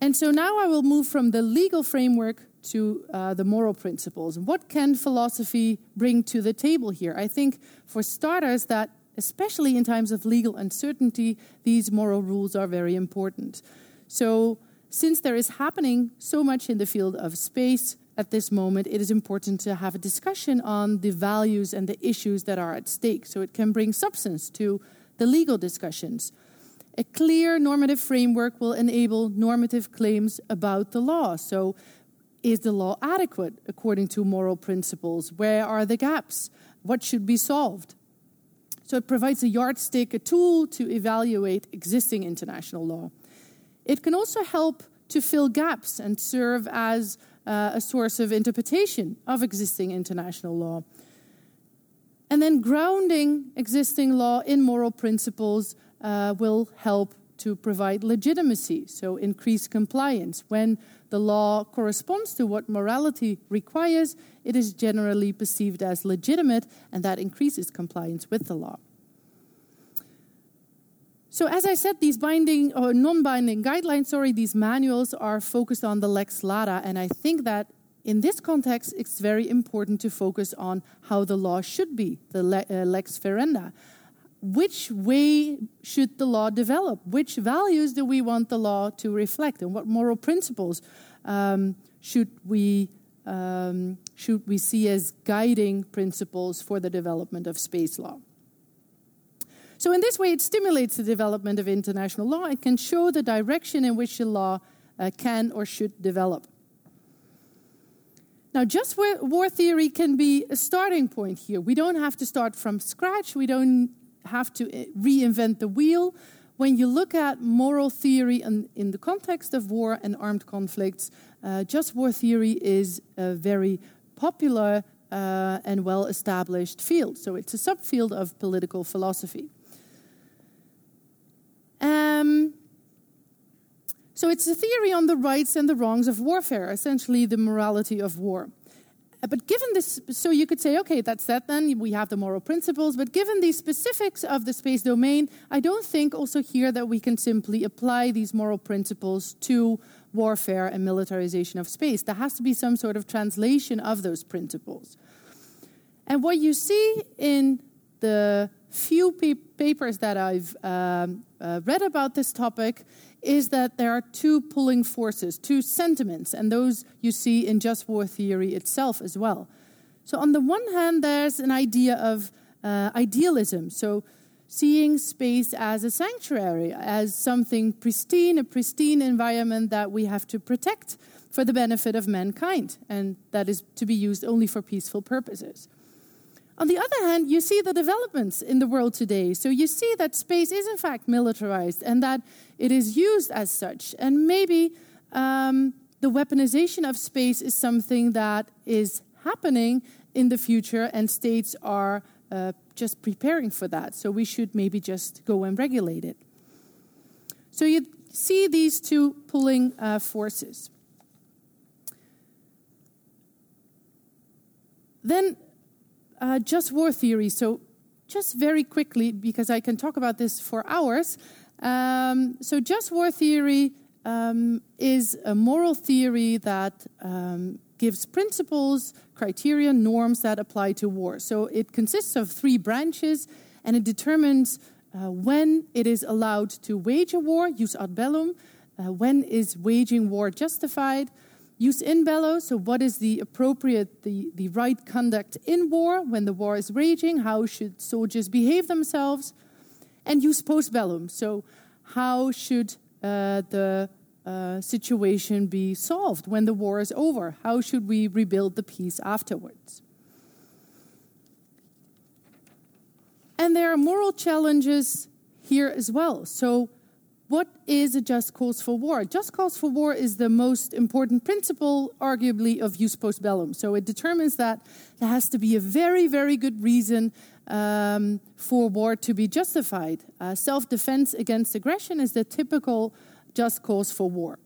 And 0.00 0.16
so 0.16 0.30
now 0.30 0.58
I 0.58 0.66
will 0.66 0.82
move 0.82 1.06
from 1.06 1.30
the 1.30 1.42
legal 1.42 1.82
framework 1.82 2.42
to 2.62 3.04
uh, 3.12 3.34
the 3.34 3.44
moral 3.44 3.74
principles. 3.74 4.38
What 4.38 4.68
can 4.68 4.94
philosophy 4.94 5.78
bring 5.96 6.22
to 6.24 6.40
the 6.40 6.52
table 6.52 6.90
here? 6.90 7.14
I 7.16 7.28
think, 7.28 7.60
for 7.86 8.02
starters, 8.02 8.66
that 8.66 8.90
especially 9.16 9.76
in 9.76 9.84
times 9.84 10.12
of 10.12 10.24
legal 10.24 10.56
uncertainty, 10.56 11.38
these 11.64 11.92
moral 11.92 12.22
rules 12.22 12.56
are 12.56 12.66
very 12.66 12.94
important. 12.94 13.62
So, 14.08 14.58
since 14.88 15.20
there 15.20 15.36
is 15.36 15.48
happening 15.50 16.10
so 16.18 16.42
much 16.42 16.68
in 16.68 16.78
the 16.78 16.86
field 16.86 17.14
of 17.14 17.38
space, 17.38 17.96
at 18.20 18.30
this 18.30 18.52
moment, 18.52 18.86
it 18.86 19.00
is 19.00 19.10
important 19.10 19.60
to 19.60 19.74
have 19.76 19.94
a 19.94 19.98
discussion 19.98 20.60
on 20.60 20.98
the 21.00 21.10
values 21.10 21.72
and 21.72 21.88
the 21.88 21.98
issues 22.06 22.44
that 22.44 22.58
are 22.58 22.74
at 22.74 22.86
stake 22.86 23.24
so 23.24 23.40
it 23.40 23.54
can 23.54 23.72
bring 23.72 23.94
substance 23.94 24.50
to 24.50 24.78
the 25.16 25.24
legal 25.24 25.56
discussions. 25.56 26.30
A 26.98 27.04
clear 27.04 27.58
normative 27.58 27.98
framework 27.98 28.60
will 28.60 28.74
enable 28.74 29.30
normative 29.30 29.90
claims 29.90 30.38
about 30.50 30.92
the 30.92 31.00
law. 31.00 31.36
So, 31.36 31.74
is 32.42 32.60
the 32.60 32.72
law 32.72 32.98
adequate 33.00 33.54
according 33.66 34.08
to 34.08 34.24
moral 34.24 34.56
principles? 34.56 35.32
Where 35.32 35.64
are 35.64 35.86
the 35.86 35.96
gaps? 35.96 36.50
What 36.82 37.02
should 37.02 37.24
be 37.24 37.38
solved? 37.38 37.94
So, 38.84 38.98
it 38.98 39.06
provides 39.06 39.42
a 39.42 39.48
yardstick, 39.48 40.12
a 40.12 40.18
tool 40.18 40.66
to 40.76 40.82
evaluate 40.90 41.68
existing 41.72 42.24
international 42.24 42.84
law. 42.86 43.10
It 43.86 44.02
can 44.02 44.14
also 44.14 44.44
help 44.44 44.82
to 45.08 45.22
fill 45.22 45.48
gaps 45.48 45.98
and 45.98 46.20
serve 46.20 46.68
as 46.70 47.16
uh, 47.50 47.72
a 47.74 47.80
source 47.80 48.20
of 48.20 48.30
interpretation 48.30 49.16
of 49.26 49.42
existing 49.42 49.90
international 49.90 50.56
law. 50.56 50.84
And 52.30 52.40
then 52.40 52.60
grounding 52.60 53.50
existing 53.56 54.12
law 54.12 54.38
in 54.46 54.62
moral 54.62 54.92
principles 54.92 55.74
uh, 56.00 56.34
will 56.38 56.68
help 56.76 57.16
to 57.38 57.56
provide 57.56 58.04
legitimacy, 58.04 58.86
so 58.86 59.16
increase 59.16 59.66
compliance. 59.66 60.44
When 60.46 60.78
the 61.08 61.18
law 61.18 61.64
corresponds 61.64 62.34
to 62.34 62.46
what 62.46 62.68
morality 62.68 63.38
requires, 63.48 64.14
it 64.44 64.54
is 64.54 64.72
generally 64.72 65.32
perceived 65.32 65.82
as 65.82 66.04
legitimate, 66.04 66.66
and 66.92 67.02
that 67.02 67.18
increases 67.18 67.68
compliance 67.70 68.30
with 68.30 68.46
the 68.46 68.54
law. 68.54 68.78
So, 71.32 71.46
as 71.46 71.64
I 71.64 71.74
said, 71.74 72.00
these 72.00 72.18
binding 72.18 72.74
or 72.74 72.92
non 72.92 73.22
binding 73.22 73.62
guidelines, 73.62 74.06
sorry, 74.06 74.32
these 74.32 74.52
manuals 74.52 75.14
are 75.14 75.40
focused 75.40 75.84
on 75.84 76.00
the 76.00 76.08
lex 76.08 76.42
lata. 76.42 76.82
And 76.84 76.98
I 76.98 77.06
think 77.06 77.44
that 77.44 77.68
in 78.04 78.20
this 78.20 78.40
context, 78.40 78.94
it's 78.98 79.20
very 79.20 79.48
important 79.48 80.00
to 80.00 80.10
focus 80.10 80.54
on 80.54 80.82
how 81.02 81.24
the 81.24 81.36
law 81.36 81.60
should 81.60 81.94
be, 81.94 82.18
the 82.32 82.40
uh, 82.68 82.84
lex 82.84 83.16
ferenda. 83.16 83.72
Which 84.42 84.90
way 84.90 85.58
should 85.84 86.18
the 86.18 86.26
law 86.26 86.50
develop? 86.50 87.06
Which 87.06 87.36
values 87.36 87.92
do 87.92 88.04
we 88.04 88.20
want 88.22 88.48
the 88.48 88.58
law 88.58 88.90
to 88.90 89.12
reflect? 89.12 89.62
And 89.62 89.72
what 89.72 89.86
moral 89.86 90.16
principles 90.16 90.82
um, 91.24 91.76
should, 92.00 92.30
we, 92.44 92.88
um, 93.24 93.98
should 94.16 94.48
we 94.48 94.58
see 94.58 94.88
as 94.88 95.12
guiding 95.24 95.84
principles 95.84 96.60
for 96.60 96.80
the 96.80 96.90
development 96.90 97.46
of 97.46 97.56
space 97.56 98.00
law? 98.00 98.18
So, 99.80 99.92
in 99.94 100.02
this 100.02 100.18
way, 100.18 100.32
it 100.32 100.42
stimulates 100.42 100.98
the 100.98 101.02
development 101.02 101.58
of 101.58 101.66
international 101.66 102.28
law 102.28 102.44
and 102.44 102.60
can 102.60 102.76
show 102.76 103.10
the 103.10 103.22
direction 103.22 103.82
in 103.82 103.96
which 103.96 104.18
the 104.18 104.26
law 104.26 104.60
uh, 104.98 105.10
can 105.16 105.50
or 105.52 105.64
should 105.64 106.02
develop. 106.02 106.46
Now, 108.52 108.66
just 108.66 108.98
war 108.98 109.48
theory 109.48 109.88
can 109.88 110.18
be 110.18 110.44
a 110.50 110.56
starting 110.56 111.08
point 111.08 111.38
here. 111.38 111.62
We 111.62 111.74
don't 111.74 111.94
have 111.94 112.14
to 112.18 112.26
start 112.26 112.54
from 112.54 112.78
scratch, 112.78 113.34
we 113.34 113.46
don't 113.46 113.88
have 114.26 114.52
to 114.54 114.64
uh, 114.64 114.84
reinvent 114.98 115.60
the 115.60 115.68
wheel. 115.68 116.14
When 116.58 116.76
you 116.76 116.86
look 116.86 117.14
at 117.14 117.40
moral 117.40 117.88
theory 117.88 118.42
in, 118.42 118.68
in 118.76 118.90
the 118.90 118.98
context 118.98 119.54
of 119.54 119.70
war 119.70 119.98
and 120.02 120.14
armed 120.20 120.44
conflicts, 120.44 121.10
uh, 121.42 121.64
just 121.64 121.96
war 121.96 122.12
theory 122.12 122.58
is 122.60 123.00
a 123.16 123.32
very 123.34 123.80
popular 124.14 124.84
uh, 125.10 125.60
and 125.64 125.86
well 125.86 126.04
established 126.04 126.82
field. 126.82 127.16
So 127.16 127.34
it's 127.34 127.54
a 127.54 127.56
subfield 127.56 128.12
of 128.12 128.38
political 128.38 128.84
philosophy. 128.84 129.48
Um, 131.80 132.54
so 134.14 134.28
it's 134.28 134.46
a 134.46 134.54
theory 134.54 134.92
on 134.92 135.06
the 135.06 135.16
rights 135.16 135.56
and 135.56 135.68
the 135.68 135.74
wrongs 135.74 136.06
of 136.06 136.20
warfare, 136.20 136.70
essentially 136.70 137.24
the 137.26 137.38
morality 137.38 138.00
of 138.00 138.18
war. 138.18 138.50
Uh, 139.22 139.26
but 139.26 139.46
given 139.46 139.68
this, 139.74 140.00
so 140.10 140.30
you 140.30 140.46
could 140.46 140.60
say, 140.60 140.78
okay, 140.78 141.00
that's 141.00 141.26
that 141.26 141.46
then, 141.46 141.78
we 141.78 141.92
have 141.92 142.08
the 142.08 142.16
moral 142.16 142.40
principles, 142.40 142.96
but 142.96 143.12
given 143.12 143.40
these 143.40 143.58
specifics 143.58 144.24
of 144.24 144.44
the 144.44 144.52
space 144.52 144.82
domain, 144.82 145.28
I 145.50 145.60
don't 145.60 145.84
think 145.84 146.14
also 146.14 146.42
here 146.42 146.72
that 146.72 146.86
we 146.86 147.00
can 147.00 147.16
simply 147.16 147.64
apply 147.64 148.10
these 148.10 148.32
moral 148.34 148.58
principles 148.58 149.34
to 149.40 149.78
warfare 150.12 150.66
and 150.66 150.84
militarization 150.84 151.60
of 151.60 151.68
space. 151.68 152.02
There 152.02 152.14
has 152.14 152.34
to 152.34 152.42
be 152.42 152.54
some 152.54 152.76
sort 152.76 152.96
of 152.96 153.06
translation 153.06 153.78
of 153.80 154.02
those 154.02 154.24
principles. 154.24 154.96
And 156.06 156.22
what 156.22 156.38
you 156.38 156.52
see 156.52 157.02
in 157.16 157.62
the 158.00 158.50
few 158.70 159.12
papers 159.56 159.98
that 159.98 160.16
I've 160.16 160.56
um, 160.62 161.24
uh, 161.40 161.60
read 161.64 161.82
about 161.82 162.14
this 162.14 162.32
topic 162.32 162.84
is 163.22 163.50
that 163.50 163.76
there 163.76 163.92
are 163.92 164.00
two 164.00 164.40
pulling 164.40 164.84
forces, 164.84 165.38
two 165.38 165.60
sentiments, 165.60 166.32
and 166.32 166.50
those 166.50 166.84
you 167.00 167.12
see 167.12 167.46
in 167.46 167.60
just 167.60 167.88
war 167.88 168.06
theory 168.06 168.54
itself 168.54 169.02
as 169.02 169.18
well. 169.18 169.48
So, 170.04 170.18
on 170.18 170.32
the 170.32 170.40
one 170.40 170.72
hand, 170.72 171.04
there's 171.04 171.38
an 171.38 171.50
idea 171.50 171.96
of 171.96 172.30
uh, 172.64 172.90
idealism, 172.94 173.70
so 173.70 174.04
seeing 174.48 174.98
space 174.98 175.54
as 175.54 175.84
a 175.84 175.90
sanctuary, 175.90 176.72
as 176.72 177.14
something 177.14 177.72
pristine, 177.72 178.38
a 178.38 178.44
pristine 178.44 179.00
environment 179.00 179.70
that 179.70 179.92
we 179.92 180.06
have 180.06 180.26
to 180.26 180.40
protect 180.40 180.96
for 181.30 181.44
the 181.44 181.52
benefit 181.52 181.94
of 181.94 182.08
mankind, 182.08 182.76
and 182.88 183.16
that 183.30 183.48
is 183.48 183.62
to 183.76 183.86
be 183.86 183.94
used 183.94 184.24
only 184.24 184.46
for 184.46 184.60
peaceful 184.62 185.02
purposes. 185.02 185.68
On 186.60 186.68
the 186.68 186.76
other 186.76 187.08
hand, 187.08 187.30
you 187.30 187.40
see 187.40 187.62
the 187.62 187.72
developments 187.72 188.42
in 188.42 188.58
the 188.58 188.66
world 188.66 188.92
today. 188.92 189.32
So 189.32 189.48
you 189.48 189.66
see 189.66 189.94
that 189.96 190.14
space 190.14 190.52
is 190.52 190.68
in 190.68 190.76
fact 190.76 191.08
militarized 191.08 191.82
and 191.82 192.02
that 192.02 192.20
it 192.58 192.70
is 192.70 192.98
used 192.98 193.30
as 193.30 193.50
such. 193.50 193.94
And 193.98 194.26
maybe 194.26 194.72
um, 195.12 195.72
the 196.02 196.10
weaponization 196.10 196.86
of 196.86 196.98
space 196.98 197.40
is 197.40 197.54
something 197.54 198.12
that 198.12 198.50
is 198.66 199.00
happening 199.24 199.82
in 200.12 200.28
the 200.28 200.36
future, 200.36 200.90
and 200.92 201.08
states 201.08 201.56
are 201.62 202.02
uh, 202.30 202.52
just 202.74 203.00
preparing 203.00 203.50
for 203.50 203.68
that. 203.68 203.94
So 203.94 204.10
we 204.10 204.24
should 204.24 204.54
maybe 204.54 204.80
just 204.80 205.24
go 205.24 205.44
and 205.44 205.58
regulate 205.58 206.04
it. 206.04 206.16
So 207.52 207.64
you 207.64 207.86
see 208.12 208.48
these 208.48 208.80
two 208.80 209.14
pulling 209.28 209.72
uh, 209.78 209.98
forces. 209.98 210.68
Then 215.02 215.36
uh, 216.20 216.38
just 216.38 216.72
war 216.72 216.92
theory. 216.92 217.28
So, 217.28 217.60
just 218.06 218.36
very 218.36 218.64
quickly, 218.64 219.12
because 219.12 219.50
I 219.50 219.60
can 219.60 219.76
talk 219.76 219.96
about 219.96 220.18
this 220.18 220.40
for 220.40 220.66
hours. 220.66 221.16
Um, 221.62 222.36
so, 222.40 222.60
just 222.60 222.92
war 222.92 223.10
theory 223.10 223.72
um, 224.04 224.62
is 224.78 225.16
a 225.24 225.34
moral 225.34 225.74
theory 225.74 226.36
that 226.38 226.86
um, 227.02 227.58
gives 227.78 228.06
principles, 228.06 228.94
criteria, 229.14 229.72
norms 229.72 230.22
that 230.22 230.38
apply 230.38 230.72
to 230.72 230.88
war. 230.88 231.18
So, 231.18 231.46
it 231.46 231.72
consists 231.72 232.16
of 232.16 232.30
three 232.30 232.58
branches 232.58 233.28
and 233.64 233.76
it 233.76 233.84
determines 233.84 234.58
uh, 234.94 235.10
when 235.10 235.66
it 235.74 235.86
is 235.86 236.02
allowed 236.02 236.50
to 236.50 236.76
wage 236.76 237.14
a 237.14 237.20
war, 237.20 237.50
jus 237.50 237.76
ad 237.76 237.94
bellum, 237.94 238.34
uh, 238.78 238.92
when 238.92 239.22
is 239.22 239.56
waging 239.56 240.10
war 240.10 240.30
justified 240.30 241.10
Jus 241.60 241.82
in 241.82 242.04
bello, 242.04 242.38
so 242.38 242.56
what 242.56 242.80
is 242.80 242.98
the 242.98 243.20
appropriate, 243.20 244.02
the, 244.02 244.30
the 244.34 244.48
right 244.48 244.86
conduct 244.86 245.36
in 245.44 245.68
war 245.68 246.02
when 246.02 246.24
the 246.24 246.32
war 246.32 246.56
is 246.56 246.70
raging? 246.70 247.18
How 247.18 247.44
should 247.44 247.82
soldiers 247.82 248.30
behave 248.30 248.66
themselves? 248.66 249.34
And 250.06 250.22
jus 250.22 250.40
post 250.40 250.72
bellum, 250.72 251.10
so 251.10 251.44
how 251.94 252.30
should 252.30 252.76
uh, 253.02 253.42
the 253.50 253.90
uh, 254.24 254.60
situation 254.62 255.46
be 255.48 255.74
solved 255.74 256.26
when 256.26 256.46
the 256.46 256.54
war 256.54 256.80
is 256.80 256.94
over? 256.96 257.36
How 257.42 257.60
should 257.60 257.86
we 257.86 258.06
rebuild 258.06 258.56
the 258.56 258.62
peace 258.62 258.98
afterwards? 259.00 259.82
And 263.36 263.54
there 263.54 263.70
are 263.70 263.76
moral 263.76 264.12
challenges 264.12 265.08
here 265.42 265.68
as 265.68 265.90
well. 265.90 266.24
So, 266.24 266.70
what 267.30 267.46
is 267.68 267.94
a 267.94 268.00
just 268.00 268.34
cause 268.34 268.60
for 268.60 268.76
war? 268.76 269.04
Just 269.04 269.32
cause 269.32 269.56
for 269.56 269.70
war 269.70 269.94
is 269.94 270.16
the 270.16 270.28
most 270.28 270.74
important 270.74 271.24
principle, 271.24 271.94
arguably, 272.00 272.60
of 272.60 272.76
jus 272.76 272.96
post 272.96 273.22
bellum. 273.22 273.54
So 273.54 273.76
it 273.76 273.84
determines 273.84 274.34
that 274.36 274.66
there 274.98 275.08
has 275.08 275.28
to 275.28 275.38
be 275.38 275.54
a 275.54 275.60
very, 275.60 276.08
very 276.08 276.36
good 276.36 276.60
reason 276.60 277.12
um, 277.46 278.20
for 278.34 278.68
war 278.68 278.96
to 278.96 279.14
be 279.14 279.28
justified. 279.28 280.00
Uh, 280.20 280.34
Self 280.34 280.68
defense 280.68 281.14
against 281.14 281.54
aggression 281.54 282.00
is 282.00 282.14
the 282.14 282.24
typical 282.24 282.92
just 283.32 283.62
cause 283.62 283.92
for 283.92 284.10
war. 284.10 284.40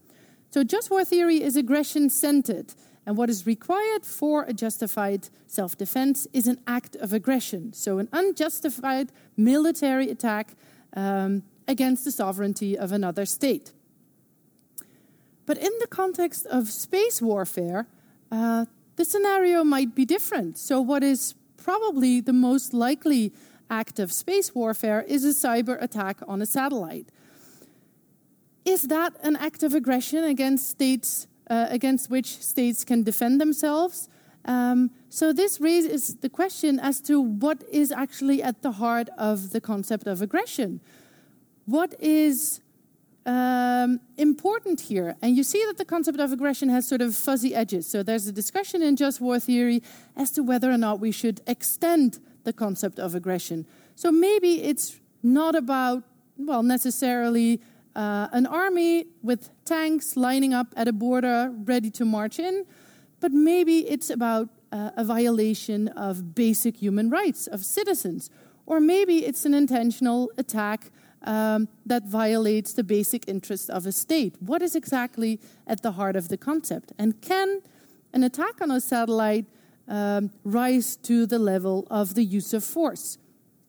So 0.50 0.62
just 0.62 0.90
war 0.90 1.06
theory 1.06 1.42
is 1.42 1.56
aggression 1.56 2.10
centered. 2.10 2.74
And 3.06 3.16
what 3.16 3.30
is 3.30 3.46
required 3.46 4.04
for 4.04 4.44
a 4.44 4.52
justified 4.52 5.30
self 5.46 5.76
defense 5.78 6.26
is 6.34 6.46
an 6.46 6.58
act 6.66 6.96
of 6.96 7.14
aggression. 7.14 7.72
So, 7.72 7.98
an 7.98 8.08
unjustified 8.12 9.10
military 9.36 10.10
attack 10.10 10.54
um, 10.96 11.42
against 11.66 12.04
the 12.04 12.10
sovereignty 12.10 12.76
of 12.76 12.92
another 12.92 13.26
state. 13.26 13.72
But 15.46 15.58
in 15.58 15.70
the 15.80 15.86
context 15.86 16.46
of 16.46 16.70
space 16.70 17.20
warfare, 17.20 17.86
uh, 18.30 18.66
the 18.96 19.04
scenario 19.04 19.64
might 19.64 19.94
be 19.94 20.04
different. 20.04 20.58
So, 20.58 20.80
what 20.80 21.02
is 21.02 21.34
probably 21.56 22.20
the 22.20 22.32
most 22.32 22.72
likely 22.72 23.32
act 23.70 23.98
of 23.98 24.12
space 24.12 24.54
warfare 24.54 25.02
is 25.02 25.24
a 25.24 25.28
cyber 25.46 25.82
attack 25.82 26.18
on 26.28 26.40
a 26.42 26.46
satellite. 26.46 27.08
Is 28.64 28.84
that 28.84 29.14
an 29.22 29.36
act 29.36 29.62
of 29.62 29.74
aggression 29.74 30.24
against 30.24 30.68
states 30.68 31.26
uh, 31.50 31.66
against 31.68 32.10
which 32.10 32.42
states 32.42 32.84
can 32.84 33.02
defend 33.02 33.40
themselves? 33.40 34.08
Um, 34.46 34.90
so 35.08 35.32
this 35.32 35.60
raises 35.60 36.16
the 36.16 36.28
question 36.28 36.78
as 36.78 37.00
to 37.02 37.20
what 37.20 37.64
is 37.70 37.90
actually 37.92 38.42
at 38.42 38.62
the 38.62 38.72
heart 38.72 39.08
of 39.18 39.50
the 39.50 39.60
concept 39.60 40.06
of 40.06 40.22
aggression 40.22 40.80
what 41.66 41.94
is 42.00 42.60
um, 43.26 44.00
important 44.16 44.80
here. 44.80 45.16
And 45.22 45.36
you 45.36 45.42
see 45.42 45.64
that 45.66 45.78
the 45.78 45.84
concept 45.84 46.20
of 46.20 46.32
aggression 46.32 46.68
has 46.68 46.86
sort 46.86 47.00
of 47.00 47.14
fuzzy 47.14 47.54
edges. 47.54 47.88
So 47.88 48.02
there's 48.02 48.26
a 48.26 48.32
discussion 48.32 48.82
in 48.82 48.96
just 48.96 49.20
war 49.20 49.38
theory 49.40 49.82
as 50.16 50.30
to 50.32 50.42
whether 50.42 50.70
or 50.70 50.78
not 50.78 51.00
we 51.00 51.10
should 51.10 51.40
extend 51.46 52.18
the 52.44 52.52
concept 52.52 52.98
of 52.98 53.14
aggression. 53.14 53.66
So 53.96 54.12
maybe 54.12 54.62
it's 54.62 55.00
not 55.22 55.54
about, 55.54 56.02
well, 56.36 56.62
necessarily 56.62 57.60
uh, 57.96 58.28
an 58.32 58.46
army 58.46 59.06
with 59.22 59.48
tanks 59.64 60.16
lining 60.16 60.52
up 60.52 60.66
at 60.76 60.88
a 60.88 60.92
border 60.92 61.52
ready 61.64 61.90
to 61.92 62.04
march 62.04 62.38
in, 62.38 62.66
but 63.20 63.32
maybe 63.32 63.88
it's 63.88 64.10
about 64.10 64.48
uh, 64.72 64.90
a 64.96 65.04
violation 65.04 65.88
of 65.88 66.34
basic 66.34 66.76
human 66.76 67.08
rights 67.08 67.46
of 67.46 67.64
citizens. 67.64 68.30
Or 68.66 68.80
maybe 68.80 69.24
it's 69.24 69.44
an 69.44 69.54
intentional 69.54 70.30
attack 70.36 70.90
um, 71.24 71.68
that 71.86 72.04
violates 72.04 72.72
the 72.72 72.84
basic 72.84 73.26
interest 73.26 73.70
of 73.70 73.86
a 73.86 73.92
state. 73.92 74.36
What 74.40 74.62
is 74.62 74.76
exactly 74.76 75.40
at 75.66 75.82
the 75.82 75.92
heart 75.92 76.16
of 76.16 76.28
the 76.28 76.36
concept? 76.36 76.92
And 76.98 77.20
can 77.20 77.62
an 78.12 78.22
attack 78.22 78.60
on 78.60 78.70
a 78.70 78.80
satellite 78.80 79.46
um, 79.88 80.30
rise 80.44 80.96
to 80.96 81.26
the 81.26 81.38
level 81.38 81.86
of 81.90 82.14
the 82.14 82.24
use 82.24 82.54
of 82.54 82.62
force? 82.62 83.18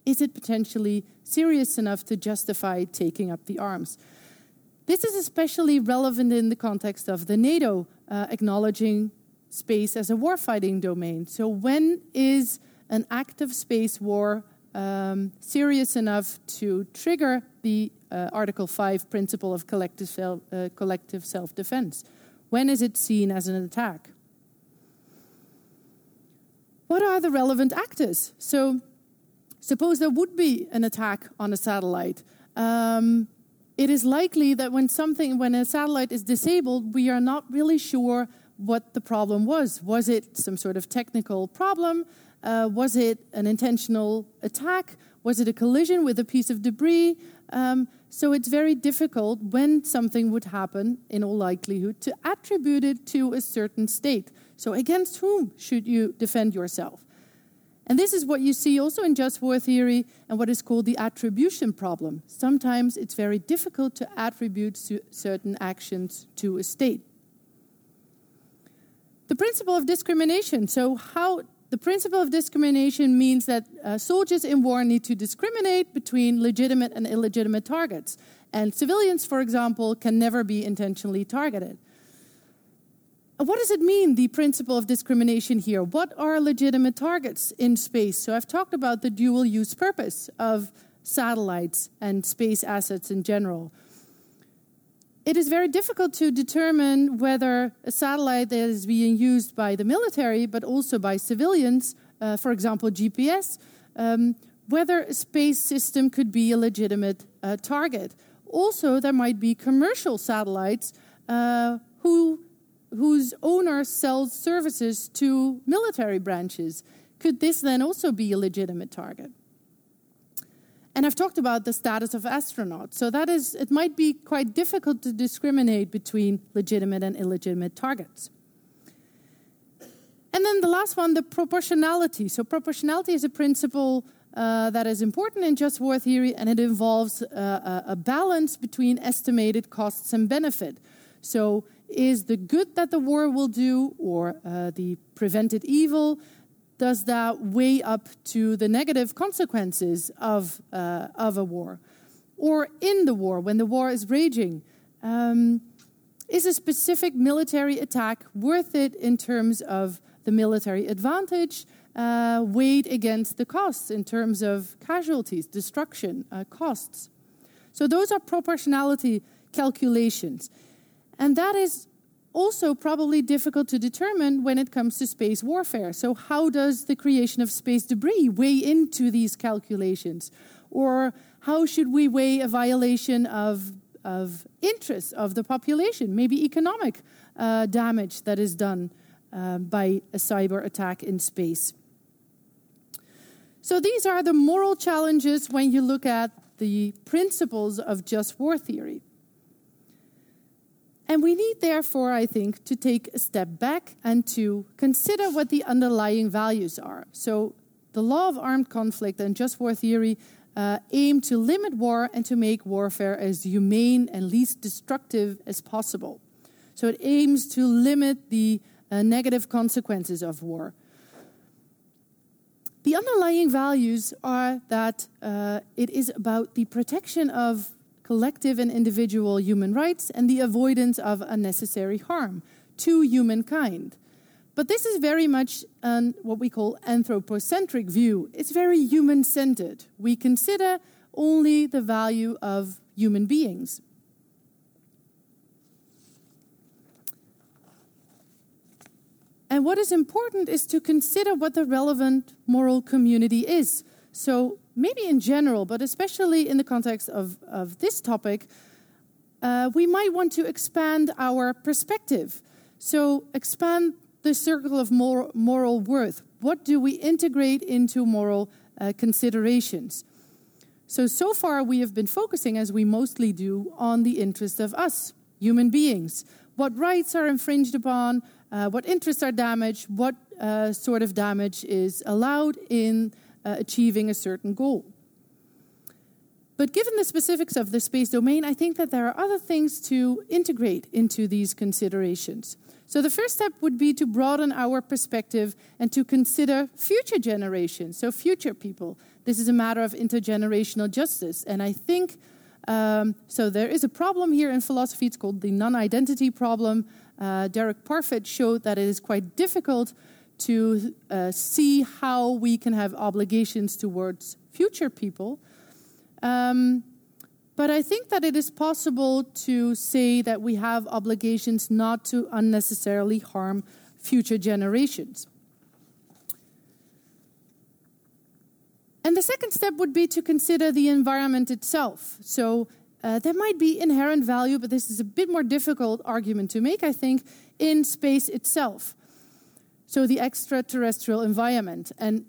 Is 0.05 0.21
it 0.21 0.33
potentially 0.33 1.03
serious 1.23 1.77
enough 1.77 2.05
to 2.05 2.17
justify 2.17 2.83
taking 2.83 3.31
up 3.31 3.45
the 3.45 3.57
arms? 3.57 3.97
This 4.85 5.03
is 5.03 5.15
especially 5.15 5.79
relevant 5.79 6.31
in 6.31 6.49
the 6.49 6.55
context 6.55 7.07
of 7.07 7.25
the 7.25 7.37
NATO 7.37 7.87
uh, 8.07 8.27
acknowledging 8.29 9.11
space 9.49 9.95
as 9.95 10.11
a 10.11 10.15
warfighting 10.15 10.79
domain. 10.79 11.25
So, 11.25 11.47
when 11.47 12.01
is 12.13 12.59
an 12.89 13.07
active 13.09 13.53
space 13.53 13.99
war 13.99 14.43
um, 14.75 15.31
serious 15.39 15.95
enough 15.95 16.37
to 16.60 16.85
trigger 16.93 17.41
the 17.62 17.91
uh, 18.12 18.29
Article 18.33 18.67
5 18.67 19.10
principle 19.10 19.54
of 19.54 19.65
collective, 19.65 20.10
self, 20.10 20.41
uh, 20.52 20.69
collective 20.75 21.25
self-defense? 21.25 22.04
When 22.50 22.69
is 22.69 22.81
it 22.81 22.97
seen 22.97 23.31
as 23.31 23.47
an 23.47 23.56
attack? 23.56 24.10
What 26.87 27.02
are 27.02 27.19
the 27.19 27.31
relevant 27.31 27.73
actors? 27.73 28.33
So, 28.37 28.81
suppose 29.60 30.00
there 30.00 30.10
would 30.10 30.35
be 30.35 30.67
an 30.71 30.83
attack 30.83 31.29
on 31.39 31.52
a 31.52 31.58
satellite. 31.58 32.23
Um, 32.56 33.27
it 33.77 33.89
is 33.89 34.06
likely 34.06 34.54
that 34.54 34.71
when 34.71 34.87
something, 34.87 35.37
when 35.37 35.56
a 35.56 35.65
satellite 35.65 36.12
is 36.12 36.23
disabled, 36.23 36.93
we 36.93 37.10
are 37.10 37.19
not 37.19 37.45
really 37.50 37.77
sure 37.77 38.27
what 38.58 38.93
the 38.93 39.02
problem 39.02 39.45
was. 39.45 39.81
Was 39.81 40.08
it 40.08 40.37
some 40.37 40.58
sort 40.58 40.77
of 40.77 40.87
technical 40.87 41.47
problem? 41.47 42.06
Uh, 42.46 42.69
was 42.71 42.96
it 42.96 43.19
an 43.33 43.48
intentional 43.48 44.27
attack? 44.43 44.98
Was 45.23 45.39
it 45.39 45.48
a 45.48 45.54
collision 45.54 46.06
with 46.06 46.19
a 46.19 46.23
piece 46.23 46.52
of 46.52 46.62
debris? 46.62 47.17
Um, 47.52 47.87
so 48.10 48.31
it's 48.31 48.48
very 48.48 48.75
difficult 48.75 49.41
when 49.41 49.83
something 49.83 50.31
would 50.31 50.46
happen, 50.46 51.00
in 51.10 51.23
all 51.23 51.35
likelihood, 51.35 52.00
to 52.02 52.13
attribute 52.23 52.83
it 52.83 53.06
to 53.08 53.33
a 53.33 53.41
certain 53.41 53.87
state. 53.87 54.31
So 54.56 54.73
against 54.73 55.17
whom 55.17 55.52
should 55.58 55.87
you 55.87 56.13
defend 56.17 56.54
yourself? 56.54 57.02
And 57.87 58.00
this 58.00 58.13
is 58.13 58.25
what 58.25 58.41
you 58.41 58.54
see 58.54 58.79
also 58.79 59.04
in 59.04 59.15
just 59.15 59.41
war 59.41 59.60
theory 59.60 60.06
and 60.29 60.39
what 60.39 60.50
is 60.50 60.62
called 60.62 60.85
the 60.85 60.98
attribution 60.98 61.73
problem. 61.73 62.23
Sometimes 62.25 62.96
it's 62.96 63.15
very 63.15 63.39
difficult 63.39 63.96
to 63.96 64.08
attribute 64.17 64.77
certain 65.12 65.58
actions 65.60 66.27
to 66.37 66.58
a 66.58 66.63
state. 66.63 67.02
The 69.27 69.35
principle 69.35 69.75
of 69.75 69.85
discrimination. 69.85 70.67
So, 70.67 70.96
how 70.96 71.41
the 71.69 71.77
principle 71.77 72.21
of 72.21 72.29
discrimination 72.29 73.17
means 73.17 73.45
that 73.47 73.67
uh, 73.83 73.97
soldiers 73.97 74.45
in 74.45 74.61
war 74.61 74.83
need 74.83 75.03
to 75.05 75.15
discriminate 75.15 75.93
between 75.93 76.41
legitimate 76.41 76.91
and 76.95 77.07
illegitimate 77.07 77.65
targets. 77.65 78.17
And 78.53 78.73
civilians, 78.73 79.25
for 79.25 79.41
example, 79.41 79.95
can 79.95 80.19
never 80.19 80.43
be 80.43 80.63
intentionally 80.63 81.25
targeted. 81.25 81.77
What 83.37 83.59
does 83.59 83.71
it 83.71 83.81
mean, 83.81 84.15
the 84.15 84.29
principle 84.29 84.77
of 84.77 84.87
discrimination 84.87 85.59
here? 85.59 85.83
What 85.83 86.13
are 86.17 86.39
legitimate 86.39 86.95
targets 86.95 87.51
in 87.57 87.75
space? 87.75 88.17
So, 88.17 88.33
I've 88.33 88.47
talked 88.47 88.73
about 88.73 89.01
the 89.01 89.09
dual 89.09 89.43
use 89.43 89.73
purpose 89.73 90.29
of 90.39 90.71
satellites 91.03 91.89
and 91.99 92.25
space 92.25 92.63
assets 92.63 93.11
in 93.11 93.23
general. 93.23 93.73
It 95.26 95.38
is 95.38 95.50
very 95.50 95.67
difficult 95.67 96.13
to 96.15 96.30
determine 96.30 97.17
whether 97.17 97.73
a 97.84 97.92
satellite 97.92 98.50
that 98.50 98.60
is 98.60 98.86
being 98.86 99.17
used 99.17 99.56
by 99.56 99.76
the 99.76 99.84
military, 99.84 100.46
but 100.46 100.63
also 100.63 101.00
by 101.00 101.17
civilians, 101.17 101.96
uh, 102.21 102.38
for 102.38 102.52
example, 102.52 102.92
GPS, 102.92 103.58
um, 103.96 104.36
whether 104.69 105.02
a 105.02 105.15
space 105.15 105.60
system 105.60 106.12
could 106.12 106.32
be 106.32 106.52
a 106.52 106.58
legitimate 106.58 107.26
uh, 107.42 107.58
target. 107.58 108.13
Also, 108.46 109.00
there 109.00 109.13
might 109.13 109.40
be 109.40 109.56
commercial 109.56 110.19
satellites 110.19 110.94
uh, 111.28 111.80
who 112.00 112.40
whose 112.92 113.34
owner 113.42 113.84
sells 113.84 114.32
services 114.32 115.10
to 115.10 115.60
military 115.65 116.19
branches. 116.19 116.84
Could 117.19 117.40
this 117.40 117.62
then 117.62 117.82
also 117.82 118.12
be 118.12 118.32
a 118.32 118.38
legitimate 118.38 118.92
target? 118.92 119.32
And 120.96 121.06
I've 121.06 121.15
talked 121.15 121.37
about 121.37 121.65
the 121.65 121.73
status 121.73 122.13
of 122.13 122.23
astronauts. 122.23 122.93
So 122.93 123.10
that 123.12 123.27
is, 123.27 123.54
it 123.54 123.69
might 123.69 123.98
be 123.98 124.13
quite 124.13 124.54
difficult 124.54 125.02
to 125.02 125.12
discriminate 125.12 125.91
between 125.91 126.39
legitimate 126.54 127.04
and 127.04 127.17
illegitimate 127.17 127.75
targets. 127.75 128.29
And 130.33 130.46
then 130.46 130.62
the 130.62 130.69
last 130.69 130.96
one, 130.98 131.13
the 131.13 131.23
proportionality. 131.23 132.29
So 132.29 132.43
proportionality 132.43 133.13
is 133.13 133.23
a 133.23 133.29
principle 133.29 134.06
uh, 134.35 134.69
that 134.69 134.85
is 134.85 135.02
important 135.02 135.46
in 135.46 135.56
just 135.56 135.79
war 135.79 135.98
theory, 135.98 136.35
and 136.35 136.50
it 136.50 136.60
involves 136.60 137.21
uh, 137.21 137.83
a 137.85 137.96
balance 137.96 138.58
between 138.58 139.00
estimated 139.00 139.69
costs 139.69 140.12
and 140.12 140.27
benefit. 140.27 140.77
So 141.21 141.63
is 141.87 142.25
the 142.25 142.35
good 142.35 142.75
that 142.75 142.91
the 142.91 143.00
war 143.00 143.29
will 143.29 143.48
do 143.48 143.96
or 143.98 144.35
uh, 144.46 144.71
the 144.71 144.98
prevented 145.15 145.63
evil 145.63 146.19
does 146.78 147.06
that 147.06 147.42
weigh 147.42 147.82
up 147.82 148.10
to 148.26 148.58
the 148.58 148.67
negative 148.67 149.15
consequences 149.15 150.12
of, 150.17 150.62
uh, 150.73 151.08
of 151.15 151.38
a 151.38 151.44
war? 151.44 151.80
Or 152.38 152.67
in 152.82 153.06
the 153.06 153.13
war 153.13 153.40
when 153.40 153.58
the 153.58 153.65
war 153.65 153.90
is 153.90 154.10
raging 154.10 154.62
um, 155.02 155.62
is 156.28 156.46
a 156.46 156.54
specific 156.54 157.15
military 157.15 157.80
attack 157.80 158.26
worth 158.34 158.76
it 158.76 158.96
in 158.96 159.17
terms 159.17 159.62
of 159.62 160.02
the 160.26 160.32
military 160.32 160.88
advantage 160.88 161.65
uh, 161.96 162.44
weighed 162.46 162.88
against 162.88 163.38
the 163.38 163.46
costs 163.46 163.90
in 163.90 164.04
terms 164.04 164.42
of 164.42 164.76
casualties 164.86 165.48
destruction 165.48 166.26
uh, 166.32 166.44
costs? 166.50 167.10
So 167.71 167.88
those 167.88 168.12
are 168.12 168.19
proportionality 168.19 169.21
calculations. 169.54 170.50
And 171.17 171.36
that 171.38 171.56
is 171.56 171.88
also 172.36 172.75
probably 172.75 173.21
difficult 173.21 173.67
to 173.69 173.79
determine 173.79 174.44
when 174.44 174.58
it 174.58 174.69
comes 174.69 174.98
to 174.98 175.08
space 175.08 175.42
warfare. 175.42 175.94
So, 175.94 176.13
how 176.13 176.50
does 176.50 176.86
the 176.86 176.96
creation 176.96 177.42
of 177.42 177.50
space 177.50 177.86
debris 177.86 178.29
weigh 178.29 178.58
into 178.58 179.10
these 179.10 179.36
calculations? 179.36 180.31
Or 180.69 181.13
how 181.40 181.65
should 181.65 181.92
we 181.92 182.08
weigh 182.10 182.42
a 182.42 182.48
violation 182.48 183.25
of, 183.25 183.71
of 184.04 184.46
interests 184.62 185.13
of 185.13 185.33
the 185.33 185.44
population, 185.44 186.13
maybe 186.13 186.44
economic 186.44 187.02
uh, 187.38 187.67
damage 187.67 188.23
that 188.23 188.38
is 188.38 188.54
done 188.54 188.92
uh, 189.31 189.58
by 189.58 190.02
a 190.13 190.17
cyber 190.17 190.63
attack 190.63 191.04
in 191.04 191.19
space? 191.19 191.73
So, 193.62 193.79
these 193.79 194.06
are 194.06 194.21
the 194.21 194.33
moral 194.33 194.75
challenges 194.75 195.50
when 195.50 195.71
you 195.71 195.81
look 195.81 196.06
at 196.06 196.31
the 196.58 196.94
principles 197.06 197.79
of 197.79 198.04
just 198.04 198.40
war 198.40 198.58
theory. 198.58 199.02
And 201.08 201.21
we 201.21 201.35
need, 201.35 201.62
therefore, 201.62 202.12
I 202.12 202.25
think, 202.25 202.63
to 202.65 202.75
take 202.75 203.10
a 203.13 203.19
step 203.19 203.60
back 203.60 203.95
and 204.03 204.25
to 204.27 204.65
consider 204.77 205.29
what 205.29 205.49
the 205.49 205.63
underlying 205.63 206.29
values 206.29 206.79
are. 206.79 207.06
So, 207.12 207.53
the 207.93 208.01
law 208.01 208.27
of 208.27 208.37
armed 208.37 208.69
conflict 208.69 209.19
and 209.19 209.35
just 209.35 209.60
war 209.60 209.73
theory 209.73 210.17
uh, 210.58 210.79
aim 210.91 211.21
to 211.21 211.37
limit 211.37 211.75
war 211.75 212.10
and 212.13 212.25
to 212.25 212.35
make 212.35 212.65
warfare 212.65 213.17
as 213.17 213.43
humane 213.43 214.10
and 214.12 214.31
least 214.31 214.62
destructive 214.62 215.39
as 215.45 215.62
possible. 215.62 216.19
So, 216.73 216.87
it 216.87 216.97
aims 217.01 217.47
to 217.49 217.65
limit 217.67 218.29
the 218.31 218.60
uh, 218.89 219.03
negative 219.03 219.47
consequences 219.47 220.23
of 220.23 220.41
war. 220.41 220.73
The 222.83 222.95
underlying 222.95 223.49
values 223.49 224.13
are 224.23 224.62
that 224.69 225.08
uh, 225.21 225.62
it 225.75 225.89
is 225.89 226.12
about 226.15 226.53
the 226.56 226.65
protection 226.65 227.29
of 227.29 227.75
collective 228.06 228.60
and 228.60 228.71
individual 228.71 229.39
human 229.39 229.73
rights, 229.73 230.12
and 230.12 230.29
the 230.29 230.39
avoidance 230.39 230.99
of 230.99 231.21
unnecessary 231.21 231.97
harm 231.97 232.43
to 232.77 233.01
humankind. 233.01 233.97
But 234.53 234.67
this 234.67 234.85
is 234.85 234.99
very 234.99 235.27
much 235.27 235.65
an, 235.81 236.13
what 236.21 236.37
we 236.37 236.47
call 236.47 236.77
anthropocentric 236.85 237.87
view. 237.87 238.29
It's 238.31 238.51
very 238.51 238.77
human 238.77 239.23
centered. 239.23 239.85
We 239.97 240.15
consider 240.15 240.79
only 241.15 241.65
the 241.65 241.81
value 241.81 242.37
of 242.43 242.79
human 242.95 243.25
beings. 243.25 243.81
And 249.49 249.65
what 249.65 249.79
is 249.79 249.91
important 249.91 250.47
is 250.47 250.67
to 250.67 250.79
consider 250.79 251.33
what 251.33 251.56
the 251.56 251.65
relevant 251.65 252.33
moral 252.45 252.83
community 252.83 253.47
is. 253.47 253.83
So, 254.12 254.60
maybe 254.76 255.06
in 255.06 255.19
general, 255.19 255.65
but 255.65 255.82
especially 255.82 256.48
in 256.50 256.58
the 256.58 256.63
context 256.63 257.10
of, 257.10 257.38
of 257.48 257.80
this 257.80 258.02
topic, 258.02 258.48
uh, 259.42 259.69
we 259.73 259.86
might 259.86 260.12
want 260.13 260.32
to 260.34 260.46
expand 260.46 261.12
our 261.17 261.54
perspective. 261.54 262.42
So, 262.78 263.26
expand 263.34 263.94
the 264.23 264.34
circle 264.34 264.80
of 264.80 264.92
moral, 264.92 265.32
moral 265.34 265.80
worth. 265.80 266.21
What 266.42 266.65
do 266.65 266.80
we 266.80 266.92
integrate 266.94 267.62
into 267.62 268.06
moral 268.06 268.50
uh, 268.82 268.94
considerations? 268.98 270.04
So, 270.88 271.08
so 271.08 271.34
far 271.34 271.63
we 271.63 271.80
have 271.80 271.94
been 271.94 272.08
focusing, 272.08 272.58
as 272.58 272.71
we 272.71 272.86
mostly 272.86 273.32
do, 273.32 273.73
on 273.78 274.04
the 274.04 274.19
interest 274.19 274.60
of 274.60 274.73
us, 274.73 275.13
human 275.40 275.69
beings. 275.69 276.26
What 276.56 276.76
rights 276.78 277.15
are 277.15 277.28
infringed 277.28 277.76
upon, 277.76 278.21
uh, 278.52 278.69
what 278.69 278.86
interests 278.86 279.21
are 279.23 279.32
damaged, 279.32 279.88
what 279.90 280.15
uh, 280.40 280.73
sort 280.73 281.02
of 281.02 281.13
damage 281.13 281.63
is 281.65 282.04
allowed 282.06 282.58
in 282.69 283.13
uh, 283.46 283.56
achieving 283.60 284.10
a 284.10 284.13
certain 284.13 284.54
goal. 284.54 284.85
But 286.58 286.71
given 286.71 286.96
the 286.96 287.04
specifics 287.04 287.56
of 287.56 287.71
the 287.71 287.79
space 287.79 288.10
domain, 288.10 288.46
I 288.46 288.54
think 288.54 288.77
that 288.77 288.89
there 288.89 289.08
are 289.08 289.17
other 289.19 289.37
things 289.37 289.81
to 289.89 290.23
integrate 290.29 290.87
into 290.91 291.27
these 291.27 291.54
considerations. 291.54 292.58
So, 292.87 293.02
the 293.02 293.10
first 293.10 293.35
step 293.35 293.52
would 293.62 293.77
be 293.77 293.93
to 293.96 294.06
broaden 294.06 294.52
our 294.52 294.79
perspective 294.79 295.56
and 295.79 295.91
to 295.91 296.06
consider 296.06 296.69
future 296.77 297.17
generations, 297.17 297.98
so 297.98 298.12
future 298.12 298.54
people. 298.54 298.98
This 299.25 299.39
is 299.39 299.48
a 299.48 299.54
matter 299.54 299.81
of 299.81 299.93
intergenerational 299.93 300.89
justice. 300.89 301.43
And 301.43 301.63
I 301.63 301.73
think 301.73 302.17
um, 302.67 303.15
so. 303.27 303.50
There 303.50 303.67
is 303.67 303.83
a 303.83 303.89
problem 303.89 304.31
here 304.31 304.52
in 304.52 304.62
philosophy, 304.62 305.06
it's 305.06 305.17
called 305.17 305.41
the 305.41 305.52
non 305.52 305.75
identity 305.75 306.31
problem. 306.31 306.85
Uh, 307.19 307.48
Derek 307.48 307.83
Parfit 307.83 308.25
showed 308.25 308.63
that 308.63 308.77
it 308.77 308.87
is 308.87 309.00
quite 309.00 309.35
difficult 309.35 309.93
to 310.40 310.94
uh, 311.10 311.31
see 311.31 311.83
how 311.83 312.31
we 312.31 312.58
can 312.58 312.73
have 312.73 312.94
obligations 312.96 313.77
towards 313.77 314.38
future 314.52 314.90
people. 314.90 315.40
Um, 316.21 316.83
but 317.56 317.69
I 317.69 317.81
think 317.81 318.10
that 318.10 318.25
it 318.25 318.36
is 318.36 318.52
possible 318.52 319.23
to 319.23 319.75
say 319.75 320.21
that 320.21 320.42
we 320.42 320.56
have 320.56 320.88
obligations 320.88 321.71
not 321.71 322.04
to 322.06 322.27
unnecessarily 322.31 323.19
harm 323.19 323.63
future 323.98 324.38
generations. 324.38 325.27
And 329.06 329.15
the 329.15 329.21
second 329.21 329.52
step 329.52 329.75
would 329.75 329.94
be 329.94 330.08
to 330.08 330.21
consider 330.21 330.71
the 330.71 330.90
environment 330.90 331.52
itself. 331.52 332.17
So 332.21 332.67
uh, 333.04 333.19
there 333.19 333.36
might 333.36 333.60
be 333.60 333.79
inherent 333.79 334.25
value, 334.25 334.58
but 334.58 334.71
this 334.71 334.90
is 334.90 335.00
a 335.00 335.04
bit 335.04 335.29
more 335.29 335.44
difficult 335.44 336.02
argument 336.04 336.50
to 336.52 336.62
make, 336.62 336.83
I 336.83 336.92
think, 336.92 337.23
in 337.60 337.83
space 337.83 338.27
itself 338.29 338.96
so 339.96 340.06
the 340.06 340.19
extraterrestrial 340.19 341.21
environment. 341.21 341.93
And 341.98 342.25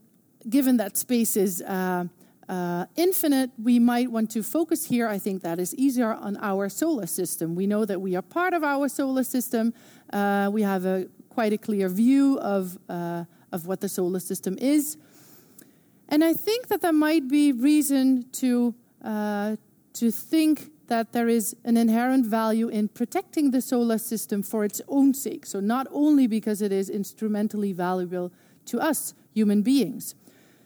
given 0.48 0.76
that 0.76 0.96
space 0.96 1.36
is 1.36 1.62
uh, 1.62 2.04
uh, 2.48 2.86
infinite, 2.94 3.50
we 3.60 3.80
might 3.80 4.08
want 4.08 4.30
to 4.30 4.44
focus 4.44 4.86
here. 4.86 5.08
I 5.08 5.18
think 5.18 5.42
that 5.42 5.58
is 5.58 5.74
easier 5.74 6.12
on 6.12 6.36
our 6.36 6.68
solar 6.68 7.06
system. 7.06 7.56
We 7.56 7.66
know 7.66 7.84
that 7.84 8.00
we 8.00 8.14
are 8.14 8.22
part 8.22 8.54
of 8.54 8.62
our 8.62 8.88
solar 8.88 9.24
system. 9.24 9.74
Uh, 10.12 10.48
we 10.52 10.62
have 10.62 10.86
a 10.86 11.08
quite 11.28 11.52
a 11.52 11.58
clear 11.58 11.88
view 11.88 12.38
of 12.38 12.78
uh, 12.88 13.24
of 13.50 13.66
what 13.66 13.80
the 13.80 13.88
solar 13.88 14.20
system 14.20 14.56
is, 14.60 14.96
and 16.08 16.22
I 16.22 16.34
think 16.34 16.68
that 16.68 16.80
there 16.82 16.98
might 17.08 17.26
be 17.26 17.50
reason 17.50 18.26
to 18.42 18.76
uh, 19.04 19.56
to 19.94 20.12
think 20.12 20.70
that 20.88 21.12
there 21.12 21.28
is 21.28 21.56
an 21.64 21.76
inherent 21.76 22.26
value 22.26 22.68
in 22.68 22.88
protecting 22.88 23.50
the 23.50 23.60
solar 23.60 23.98
system 23.98 24.42
for 24.42 24.64
its 24.64 24.80
own 24.88 25.14
sake. 25.14 25.46
So 25.46 25.60
not 25.60 25.86
only 25.90 26.26
because 26.26 26.62
it 26.62 26.72
is 26.72 26.88
instrumentally 26.88 27.72
valuable 27.72 28.32
to 28.66 28.80
us 28.80 29.14
human 29.32 29.62
beings. 29.62 30.14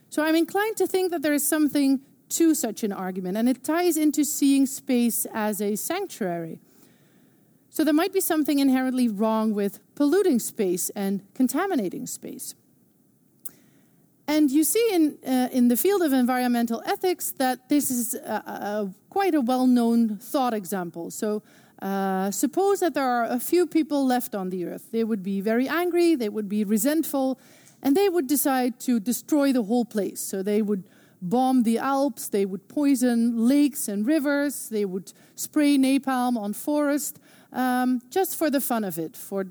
So 0.08 0.24
I'm 0.24 0.36
inclined 0.36 0.76
to 0.78 0.86
think 0.86 1.10
that 1.10 1.22
there 1.22 1.32
is 1.32 1.46
something 1.46 2.00
to 2.30 2.54
such 2.54 2.84
an 2.84 2.92
argument, 2.92 3.36
and 3.36 3.48
it 3.48 3.64
ties 3.64 3.96
into 3.96 4.24
seeing 4.24 4.66
space 4.66 5.26
as 5.32 5.60
a 5.60 5.76
sanctuary. 5.76 6.60
So 7.70 7.84
there 7.84 7.94
might 7.94 8.12
be 8.12 8.20
something 8.20 8.58
inherently 8.58 9.08
wrong 9.08 9.52
with 9.54 9.80
polluting 9.94 10.38
space 10.38 10.90
and 10.90 11.22
contaminating 11.34 12.06
space. 12.06 12.54
And 14.30 14.48
you 14.48 14.62
see 14.62 14.86
in, 14.92 15.18
uh, 15.26 15.48
in 15.50 15.66
the 15.66 15.76
field 15.76 16.02
of 16.02 16.12
environmental 16.12 16.80
ethics 16.86 17.32
that 17.38 17.68
this 17.68 17.90
is 17.90 18.14
quite 19.08 19.34
a 19.34 19.40
well 19.40 19.66
known 19.66 20.18
thought 20.18 20.54
example. 20.54 21.10
So, 21.10 21.42
uh, 21.82 22.30
suppose 22.30 22.78
that 22.78 22.94
there 22.94 23.10
are 23.10 23.24
a 23.24 23.40
few 23.40 23.66
people 23.66 24.06
left 24.06 24.36
on 24.36 24.50
the 24.50 24.66
earth. 24.66 24.92
They 24.92 25.02
would 25.02 25.24
be 25.24 25.40
very 25.40 25.66
angry, 25.66 26.14
they 26.14 26.28
would 26.28 26.48
be 26.48 26.62
resentful, 26.62 27.40
and 27.82 27.96
they 27.96 28.08
would 28.08 28.28
decide 28.28 28.78
to 28.80 29.00
destroy 29.00 29.52
the 29.52 29.64
whole 29.64 29.84
place. 29.84 30.20
So 30.20 30.44
they 30.44 30.62
would 30.62 30.84
bomb 31.20 31.64
the 31.64 31.78
Alps, 31.78 32.28
they 32.28 32.46
would 32.46 32.68
poison 32.68 33.48
lakes 33.48 33.88
and 33.88 34.06
rivers, 34.06 34.68
they 34.68 34.84
would 34.84 35.12
spray 35.34 35.76
napalm 35.76 36.36
on 36.36 36.52
forest, 36.52 37.18
um, 37.52 38.00
just 38.10 38.36
for 38.36 38.48
the 38.48 38.60
fun 38.60 38.84
of 38.84 38.96
it, 38.96 39.16
for 39.16 39.42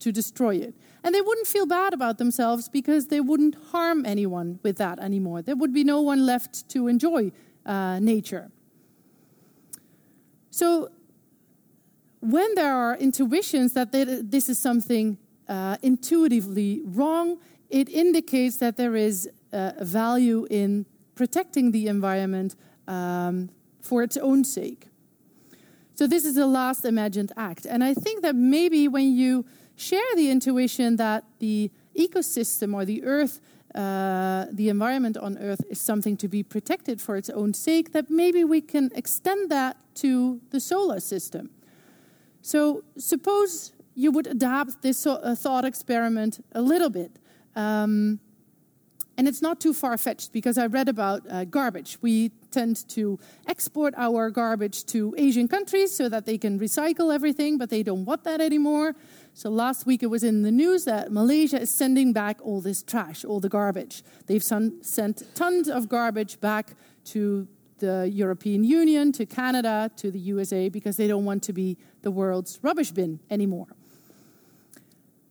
to 0.00 0.12
destroy 0.12 0.56
it. 0.56 0.74
And 1.02 1.14
they 1.14 1.20
wouldn't 1.20 1.46
feel 1.46 1.66
bad 1.66 1.92
about 1.92 2.18
themselves 2.18 2.68
because 2.68 3.08
they 3.08 3.20
wouldn't 3.20 3.56
harm 3.72 4.04
anyone 4.04 4.58
with 4.62 4.76
that 4.78 4.98
anymore. 4.98 5.42
There 5.42 5.56
would 5.56 5.72
be 5.72 5.84
no 5.84 6.00
one 6.00 6.26
left 6.26 6.68
to 6.70 6.88
enjoy 6.88 7.32
uh, 7.64 7.98
nature. 8.00 8.50
So, 10.50 10.90
when 12.20 12.56
there 12.56 12.74
are 12.74 12.96
intuitions 12.96 13.74
that 13.74 13.92
this 13.92 14.48
is 14.48 14.58
something 14.58 15.18
uh, 15.48 15.76
intuitively 15.82 16.82
wrong, 16.84 17.38
it 17.70 17.88
indicates 17.88 18.56
that 18.56 18.76
there 18.76 18.96
is 18.96 19.30
a 19.52 19.84
value 19.84 20.46
in 20.50 20.84
protecting 21.14 21.70
the 21.70 21.86
environment 21.86 22.56
um, 22.88 23.50
for 23.82 24.02
its 24.02 24.16
own 24.16 24.42
sake. 24.42 24.88
So, 25.94 26.06
this 26.06 26.24
is 26.24 26.34
the 26.34 26.46
last 26.46 26.84
imagined 26.84 27.32
act. 27.36 27.64
And 27.64 27.84
I 27.84 27.94
think 27.94 28.22
that 28.22 28.34
maybe 28.34 28.88
when 28.88 29.14
you 29.14 29.44
share 29.78 30.14
the 30.16 30.30
intuition 30.30 30.96
that 30.96 31.24
the 31.38 31.70
ecosystem 31.96 32.74
or 32.74 32.84
the 32.84 33.04
earth, 33.04 33.40
uh, 33.74 34.46
the 34.52 34.68
environment 34.68 35.16
on 35.16 35.38
earth, 35.38 35.62
is 35.70 35.80
something 35.80 36.16
to 36.16 36.28
be 36.28 36.42
protected 36.42 37.00
for 37.00 37.16
its 37.16 37.30
own 37.30 37.54
sake, 37.54 37.92
that 37.92 38.10
maybe 38.10 38.44
we 38.44 38.60
can 38.60 38.90
extend 38.94 39.50
that 39.50 39.76
to 39.94 40.40
the 40.50 40.60
solar 40.60 41.00
system. 41.00 41.50
So, 42.42 42.84
suppose 42.96 43.72
you 43.94 44.10
would 44.12 44.26
adapt 44.26 44.82
this 44.82 45.06
uh, 45.06 45.34
thought 45.36 45.64
experiment 45.64 46.44
a 46.52 46.62
little 46.62 46.90
bit. 46.90 47.18
Um, 47.56 48.20
and 49.18 49.26
it's 49.26 49.42
not 49.42 49.60
too 49.60 49.74
far 49.74 49.98
fetched 49.98 50.32
because 50.32 50.56
I 50.56 50.66
read 50.66 50.88
about 50.88 51.22
uh, 51.28 51.44
garbage. 51.44 51.98
We 52.00 52.30
tend 52.52 52.88
to 52.90 53.18
export 53.48 53.92
our 53.96 54.30
garbage 54.30 54.84
to 54.86 55.12
Asian 55.18 55.48
countries 55.48 55.92
so 55.92 56.08
that 56.08 56.24
they 56.24 56.38
can 56.38 56.60
recycle 56.60 57.12
everything, 57.12 57.58
but 57.58 57.68
they 57.68 57.82
don't 57.82 58.04
want 58.04 58.22
that 58.22 58.40
anymore. 58.40 58.94
So 59.38 59.50
last 59.50 59.86
week 59.86 60.02
it 60.02 60.08
was 60.08 60.24
in 60.24 60.42
the 60.42 60.50
news 60.50 60.84
that 60.86 61.12
Malaysia 61.12 61.60
is 61.60 61.70
sending 61.70 62.12
back 62.12 62.40
all 62.42 62.60
this 62.60 62.82
trash, 62.82 63.24
all 63.24 63.38
the 63.38 63.48
garbage. 63.48 64.02
They've 64.26 64.42
sent 64.42 64.82
tons 65.36 65.68
of 65.68 65.88
garbage 65.88 66.40
back 66.40 66.72
to 67.12 67.46
the 67.78 68.10
European 68.12 68.64
Union, 68.64 69.12
to 69.12 69.24
Canada, 69.26 69.92
to 69.98 70.10
the 70.10 70.18
USA 70.18 70.68
because 70.68 70.96
they 70.96 71.06
don't 71.06 71.24
want 71.24 71.44
to 71.44 71.52
be 71.52 71.76
the 72.02 72.10
world's 72.10 72.58
rubbish 72.62 72.90
bin 72.90 73.20
anymore. 73.30 73.68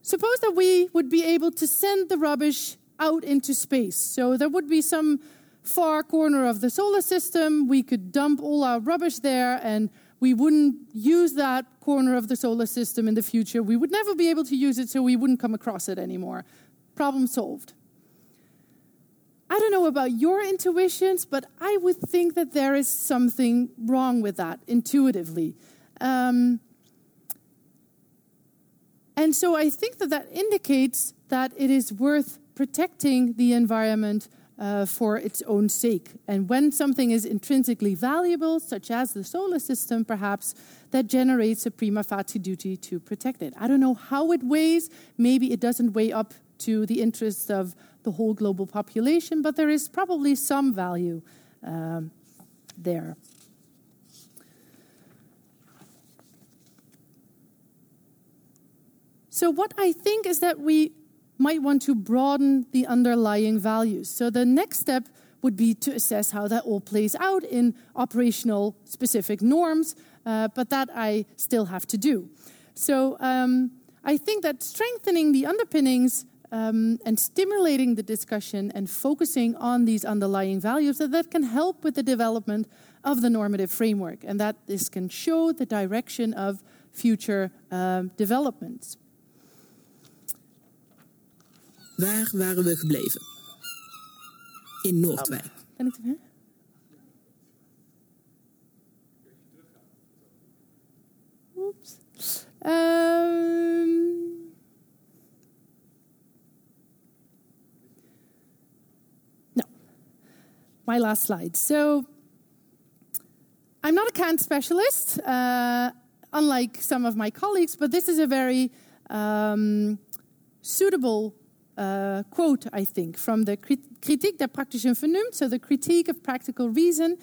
Suppose 0.04 0.40
that 0.40 0.54
we 0.56 0.88
would 0.94 1.10
be 1.10 1.26
able 1.26 1.52
to 1.52 1.68
send 1.68 2.08
the 2.08 2.18
rubbish 2.18 2.78
out 3.02 3.26
into 3.26 3.54
space. 3.54 3.98
So 3.98 4.38
there 4.38 4.48
would 4.48 4.70
be 4.70 4.82
some 4.82 5.20
far 5.64 6.02
corner 6.02 6.46
of 6.46 6.62
the 6.62 6.70
solar 6.70 7.02
system. 7.02 7.68
We 7.68 7.84
could 7.84 8.14
dump 8.14 8.42
all 8.42 8.64
our 8.64 8.80
rubbish 8.80 9.20
there 9.20 9.60
and 9.62 9.90
we 10.20 10.34
wouldn't 10.34 10.76
use 10.94 11.34
that 11.34 11.66
corner 11.80 12.16
of 12.16 12.28
the 12.28 12.36
solar 12.36 12.66
system 12.66 13.08
in 13.08 13.14
the 13.14 13.22
future. 13.22 13.62
We 13.62 13.76
would 13.76 13.92
never 13.92 14.16
be 14.16 14.30
able 14.30 14.44
to 14.46 14.56
use 14.56 14.80
it, 14.80 14.90
so 14.90 15.02
we 15.02 15.16
wouldn't 15.16 15.40
come 15.40 15.54
across 15.54 15.88
it 15.88 16.00
anymore. 16.00 16.44
Problem 16.96 17.28
solved. 17.28 17.74
I 19.50 19.60
don't 19.60 19.72
know 19.72 19.86
about 19.86 20.12
your 20.12 20.44
intuitions, 20.44 21.26
but 21.26 21.46
I 21.62 21.78
would 21.78 21.98
think 21.98 22.34
that 22.36 22.54
there 22.54 22.76
is 22.76 22.88
something 22.88 23.70
wrong 23.78 24.22
with 24.22 24.36
that 24.38 24.60
intuitively. 24.68 25.56
Um, 26.02 26.60
and 29.16 29.36
so 29.36 29.56
I 29.56 29.70
think 29.70 30.00
that 30.00 30.10
that 30.10 30.28
indicates 30.32 31.14
that 31.30 31.54
it 31.58 31.70
is 31.70 31.94
worth 31.94 32.40
protecting 32.56 33.34
the 33.34 33.54
environment 33.54 34.28
uh, 34.60 34.86
for 34.86 35.18
its 35.18 35.42
own 35.44 35.70
sake. 35.70 36.12
And 36.28 36.50
when 36.50 36.72
something 36.72 37.12
is 37.12 37.26
intrinsically 37.26 37.96
valuable, 37.96 38.60
such 38.60 38.90
as 38.90 39.14
the 39.14 39.24
solar 39.24 39.60
system, 39.60 40.04
perhaps, 40.04 40.56
that 40.92 41.08
generates 41.08 41.66
a 41.66 41.72
prima 41.72 42.04
facie 42.04 42.40
duty 42.40 42.76
to 42.78 43.00
protect 43.00 43.42
it. 43.42 43.54
I 43.58 43.68
don't 43.68 43.80
know 43.80 43.94
how 43.94 44.32
it 44.32 44.44
weighs. 44.44 44.90
Maybe 45.18 45.52
it 45.52 45.60
doesn't 45.60 45.94
weigh 45.94 46.12
up 46.12 46.34
to 46.60 46.86
the 46.86 47.02
interests 47.02 47.50
of 47.50 47.76
the 48.04 48.12
whole 48.12 48.34
global 48.34 48.66
population, 48.66 49.42
but 49.42 49.56
there 49.56 49.70
is 49.70 49.90
probably 49.90 50.34
some 50.34 50.74
value 50.74 51.22
um, 51.64 52.12
there. 52.78 53.18
So, 59.30 59.52
what 59.52 59.72
I 59.78 59.92
think 59.92 60.26
is 60.26 60.40
that 60.40 60.60
we 60.60 60.94
might 61.38 61.62
want 61.62 61.82
to 61.84 61.96
broaden 61.96 62.66
the 62.72 62.86
underlying 62.88 63.60
values. 63.60 64.10
So, 64.10 64.30
the 64.30 64.46
next 64.46 64.80
step 64.80 65.08
would 65.42 65.56
be 65.56 65.74
to 65.74 65.92
assess 65.92 66.32
how 66.32 66.48
that 66.48 66.64
all 66.64 66.82
plays 66.82 67.16
out 67.16 67.44
in 67.44 67.76
operational 67.96 68.76
specific 68.86 69.42
norms, 69.42 69.96
uh, 70.26 70.48
but 70.56 70.70
that 70.70 70.90
I 70.94 71.26
still 71.36 71.66
have 71.66 71.86
to 71.88 71.98
do. 71.98 72.30
So, 72.74 73.18
um, 73.20 73.72
I 74.04 74.18
think 74.18 74.44
that 74.44 74.64
strengthening 74.64 75.32
the 75.32 75.46
underpinnings 75.46 76.26
um, 76.52 77.00
and 77.06 77.20
stimulating 77.20 77.96
the 77.96 78.04
discussion 78.04 78.72
and 78.74 78.90
focusing 78.90 79.56
on 79.56 79.86
these 79.86 80.06
underlying 80.06 80.60
values 80.60 80.98
that, 81.00 81.12
that 81.12 81.30
can 81.30 81.44
help 81.44 81.84
with 81.84 81.96
the 81.96 82.04
development 82.04 82.68
of 83.04 83.22
the 83.22 83.30
normative 83.30 83.72
framework 83.72 84.24
and 84.24 84.40
that 84.40 84.56
this 84.66 84.90
can 84.90 85.10
show 85.10 85.52
the 85.52 85.66
direction 85.66 86.34
of 86.34 86.64
future 86.92 87.52
um, 87.72 88.12
developments. 88.18 88.98
Waar 91.98 92.30
waren 92.32 92.64
we 92.64 92.76
gebleven? 92.76 93.22
In 94.82 95.00
Noordwijk. 95.00 95.46
Ben 95.78 95.88
ik 95.88 95.96
ver? 96.02 96.16
Oeps. 101.56 101.98
Um, 102.62 103.96
no. 109.54 109.64
My 110.86 111.00
last 111.00 111.24
slide. 111.24 111.58
So, 111.58 112.04
I'm 113.84 113.94
not 113.94 114.08
a 114.08 114.12
Kant 114.12 114.40
specialist, 114.40 115.20
uh, 115.26 115.90
unlike 116.30 116.82
some 116.82 117.08
of 117.08 117.16
my 117.16 117.32
colleagues, 117.32 117.76
but 117.76 117.92
this 117.92 118.08
is 118.08 118.20
a 118.20 118.28
very 118.28 118.72
um, 119.10 120.00
suitable 120.62 121.34
uh, 121.78 122.24
quote, 122.32 122.66
I 122.74 122.84
think, 122.84 123.18
from 123.18 123.44
the 123.44 123.56
Kritik 123.56 124.38
der 124.38 124.48
praktischen 124.48 124.96
Vernunft, 124.96 125.36
so 125.36 125.48
the 125.48 125.60
critique 125.60 126.08
of 126.10 126.24
practical 126.24 126.70
reason. 126.70 127.18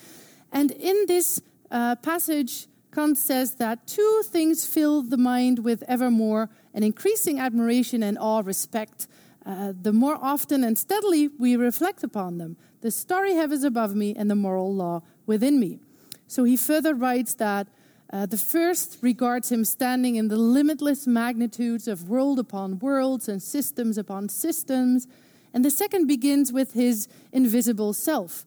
And 0.53 0.71
in 0.71 1.07
this 1.07 1.41
uh, 1.71 1.97
passage, 1.97 2.69
Kant 2.95 3.19
says 3.19 3.57
that 3.57 3.87
two 3.87 4.23
things 4.25 4.65
fill 4.65 5.03
the 5.03 5.17
mind 5.17 5.59
with 5.65 5.83
ever 5.89 6.11
more 6.11 6.49
an 6.73 6.83
increasing 6.83 7.41
admiration 7.41 8.03
and 8.03 8.17
awe 8.19 8.43
respect. 8.45 9.09
Uh, 9.45 9.73
the 9.83 9.93
more 9.93 10.17
often 10.23 10.65
and 10.65 10.79
steadily 10.79 11.29
we 11.39 11.57
reflect 11.57 12.05
upon 12.05 12.39
them, 12.39 12.57
the 12.81 12.91
starry 12.91 13.35
heavens 13.35 13.65
above 13.65 13.95
me 13.95 14.15
and 14.17 14.31
the 14.31 14.37
moral 14.37 14.73
law 14.75 15.03
within 15.27 15.59
me. 15.59 15.81
So 16.27 16.45
he 16.45 16.57
further 16.57 16.95
writes 16.95 17.35
that 17.35 17.69
uh, 18.15 18.27
the 18.27 18.39
first 18.39 18.99
regards 19.03 19.51
him 19.51 19.65
standing 19.65 20.15
in 20.15 20.29
the 20.29 20.37
limitless 20.37 21.05
magnitudes 21.05 21.89
of 21.89 22.09
world 22.09 22.39
upon 22.39 22.79
worlds 22.79 23.29
and 23.29 23.43
systems 23.43 23.99
upon 23.99 24.29
systems. 24.29 25.09
And 25.53 25.65
the 25.65 25.71
second 25.71 26.07
begins 26.07 26.53
with 26.53 26.75
his 26.75 27.09
invisible 27.33 27.93
self, 27.93 28.45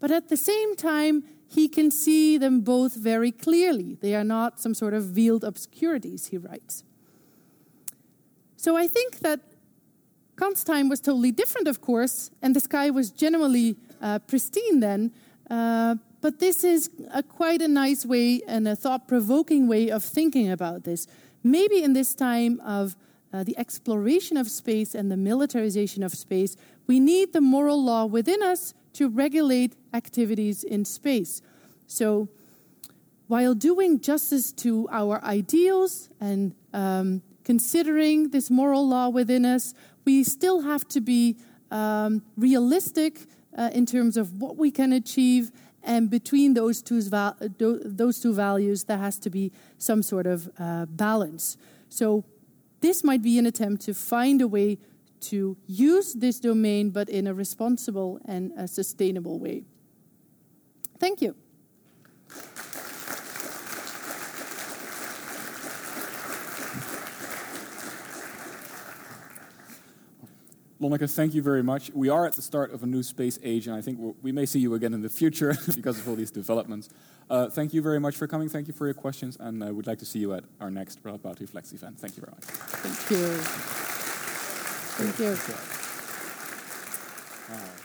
But 0.00 0.10
at 0.10 0.30
the 0.30 0.38
same 0.38 0.74
time, 0.74 1.24
he 1.46 1.68
can 1.68 1.90
see 1.90 2.38
them 2.38 2.62
both 2.62 2.94
very 2.94 3.30
clearly. 3.30 3.98
They 4.00 4.14
are 4.14 4.24
not 4.24 4.58
some 4.58 4.72
sort 4.72 4.94
of 4.94 5.04
veiled 5.04 5.44
obscurities, 5.44 6.28
he 6.28 6.38
writes. 6.38 6.82
So 8.56 8.74
I 8.74 8.86
think 8.86 9.18
that 9.18 9.40
Kant's 10.38 10.64
time 10.64 10.88
was 10.88 11.00
totally 11.00 11.32
different, 11.32 11.68
of 11.68 11.82
course, 11.82 12.30
and 12.40 12.56
the 12.56 12.60
sky 12.60 12.88
was 12.88 13.10
generally 13.10 13.76
uh, 14.00 14.20
pristine 14.20 14.80
then. 14.80 15.12
Uh, 15.50 15.96
but 16.20 16.38
this 16.38 16.64
is 16.64 16.90
a, 17.12 17.22
quite 17.22 17.62
a 17.62 17.68
nice 17.68 18.04
way 18.04 18.42
and 18.46 18.68
a 18.68 18.76
thought 18.76 19.08
provoking 19.08 19.68
way 19.68 19.90
of 19.90 20.02
thinking 20.02 20.50
about 20.50 20.84
this. 20.84 21.06
Maybe 21.42 21.82
in 21.82 21.94
this 21.94 22.14
time 22.14 22.60
of 22.60 22.96
uh, 23.32 23.44
the 23.44 23.56
exploration 23.58 24.36
of 24.36 24.48
space 24.48 24.94
and 24.94 25.10
the 25.10 25.16
militarization 25.16 26.02
of 26.02 26.12
space, 26.12 26.56
we 26.86 27.00
need 27.00 27.32
the 27.32 27.40
moral 27.40 27.82
law 27.82 28.04
within 28.04 28.42
us 28.42 28.74
to 28.94 29.08
regulate 29.08 29.76
activities 29.94 30.64
in 30.64 30.84
space. 30.84 31.40
So, 31.86 32.28
while 33.28 33.54
doing 33.54 34.00
justice 34.00 34.50
to 34.54 34.88
our 34.90 35.22
ideals 35.22 36.10
and 36.20 36.52
um, 36.72 37.22
considering 37.44 38.30
this 38.30 38.50
moral 38.50 38.88
law 38.88 39.08
within 39.08 39.44
us, 39.44 39.72
we 40.04 40.24
still 40.24 40.62
have 40.62 40.86
to 40.88 41.00
be 41.00 41.36
um, 41.70 42.22
realistic 42.36 43.20
uh, 43.56 43.70
in 43.72 43.86
terms 43.86 44.16
of 44.16 44.40
what 44.40 44.56
we 44.56 44.72
can 44.72 44.92
achieve. 44.92 45.52
And 45.82 46.10
between 46.10 46.54
those 46.54 46.82
two, 46.82 47.00
those 47.00 48.20
two 48.20 48.34
values, 48.34 48.84
there 48.84 48.98
has 48.98 49.18
to 49.20 49.30
be 49.30 49.52
some 49.78 50.02
sort 50.02 50.26
of 50.26 50.50
uh, 50.58 50.86
balance. 50.86 51.56
So, 51.88 52.24
this 52.80 53.04
might 53.04 53.22
be 53.22 53.38
an 53.38 53.46
attempt 53.46 53.82
to 53.82 53.94
find 53.94 54.40
a 54.40 54.48
way 54.48 54.78
to 55.20 55.56
use 55.66 56.14
this 56.14 56.40
domain, 56.40 56.90
but 56.90 57.08
in 57.08 57.26
a 57.26 57.34
responsible 57.34 58.20
and 58.24 58.52
a 58.56 58.66
sustainable 58.66 59.38
way. 59.38 59.64
Thank 60.98 61.20
you. 61.20 61.34
Lonneke, 70.80 71.10
thank 71.10 71.34
you 71.34 71.42
very 71.42 71.62
much. 71.62 71.90
We 71.92 72.08
are 72.08 72.24
at 72.24 72.32
the 72.34 72.42
start 72.42 72.72
of 72.72 72.82
a 72.82 72.86
new 72.86 73.02
space 73.02 73.38
age, 73.42 73.66
and 73.66 73.76
I 73.76 73.82
think 73.82 73.98
we 74.22 74.32
may 74.32 74.46
see 74.46 74.60
you 74.60 74.74
again 74.74 74.94
in 74.94 75.02
the 75.02 75.10
future 75.10 75.54
because 75.74 75.98
of 75.98 76.08
all 76.08 76.16
these 76.16 76.30
developments. 76.30 76.88
Uh, 77.28 77.48
thank 77.48 77.74
you 77.74 77.82
very 77.82 78.00
much 78.00 78.16
for 78.16 78.26
coming. 78.26 78.48
Thank 78.48 78.66
you 78.66 78.72
for 78.72 78.86
your 78.86 78.94
questions, 78.94 79.36
and 79.38 79.62
uh, 79.62 79.66
we'd 79.66 79.86
like 79.86 79.98
to 79.98 80.06
see 80.06 80.18
you 80.18 80.32
at 80.32 80.44
our 80.58 80.70
next 80.70 81.02
Radboud 81.02 81.38
Reflects 81.38 81.72
event. 81.72 81.98
Thank 81.98 82.16
you 82.16 82.22
very 82.22 82.32
much. 82.32 82.44
Thank 82.44 83.10
you. 83.10 83.26
Thank 84.96 85.18
you. 85.18 85.36
Super 85.36 85.66
leuk. 87.54 87.79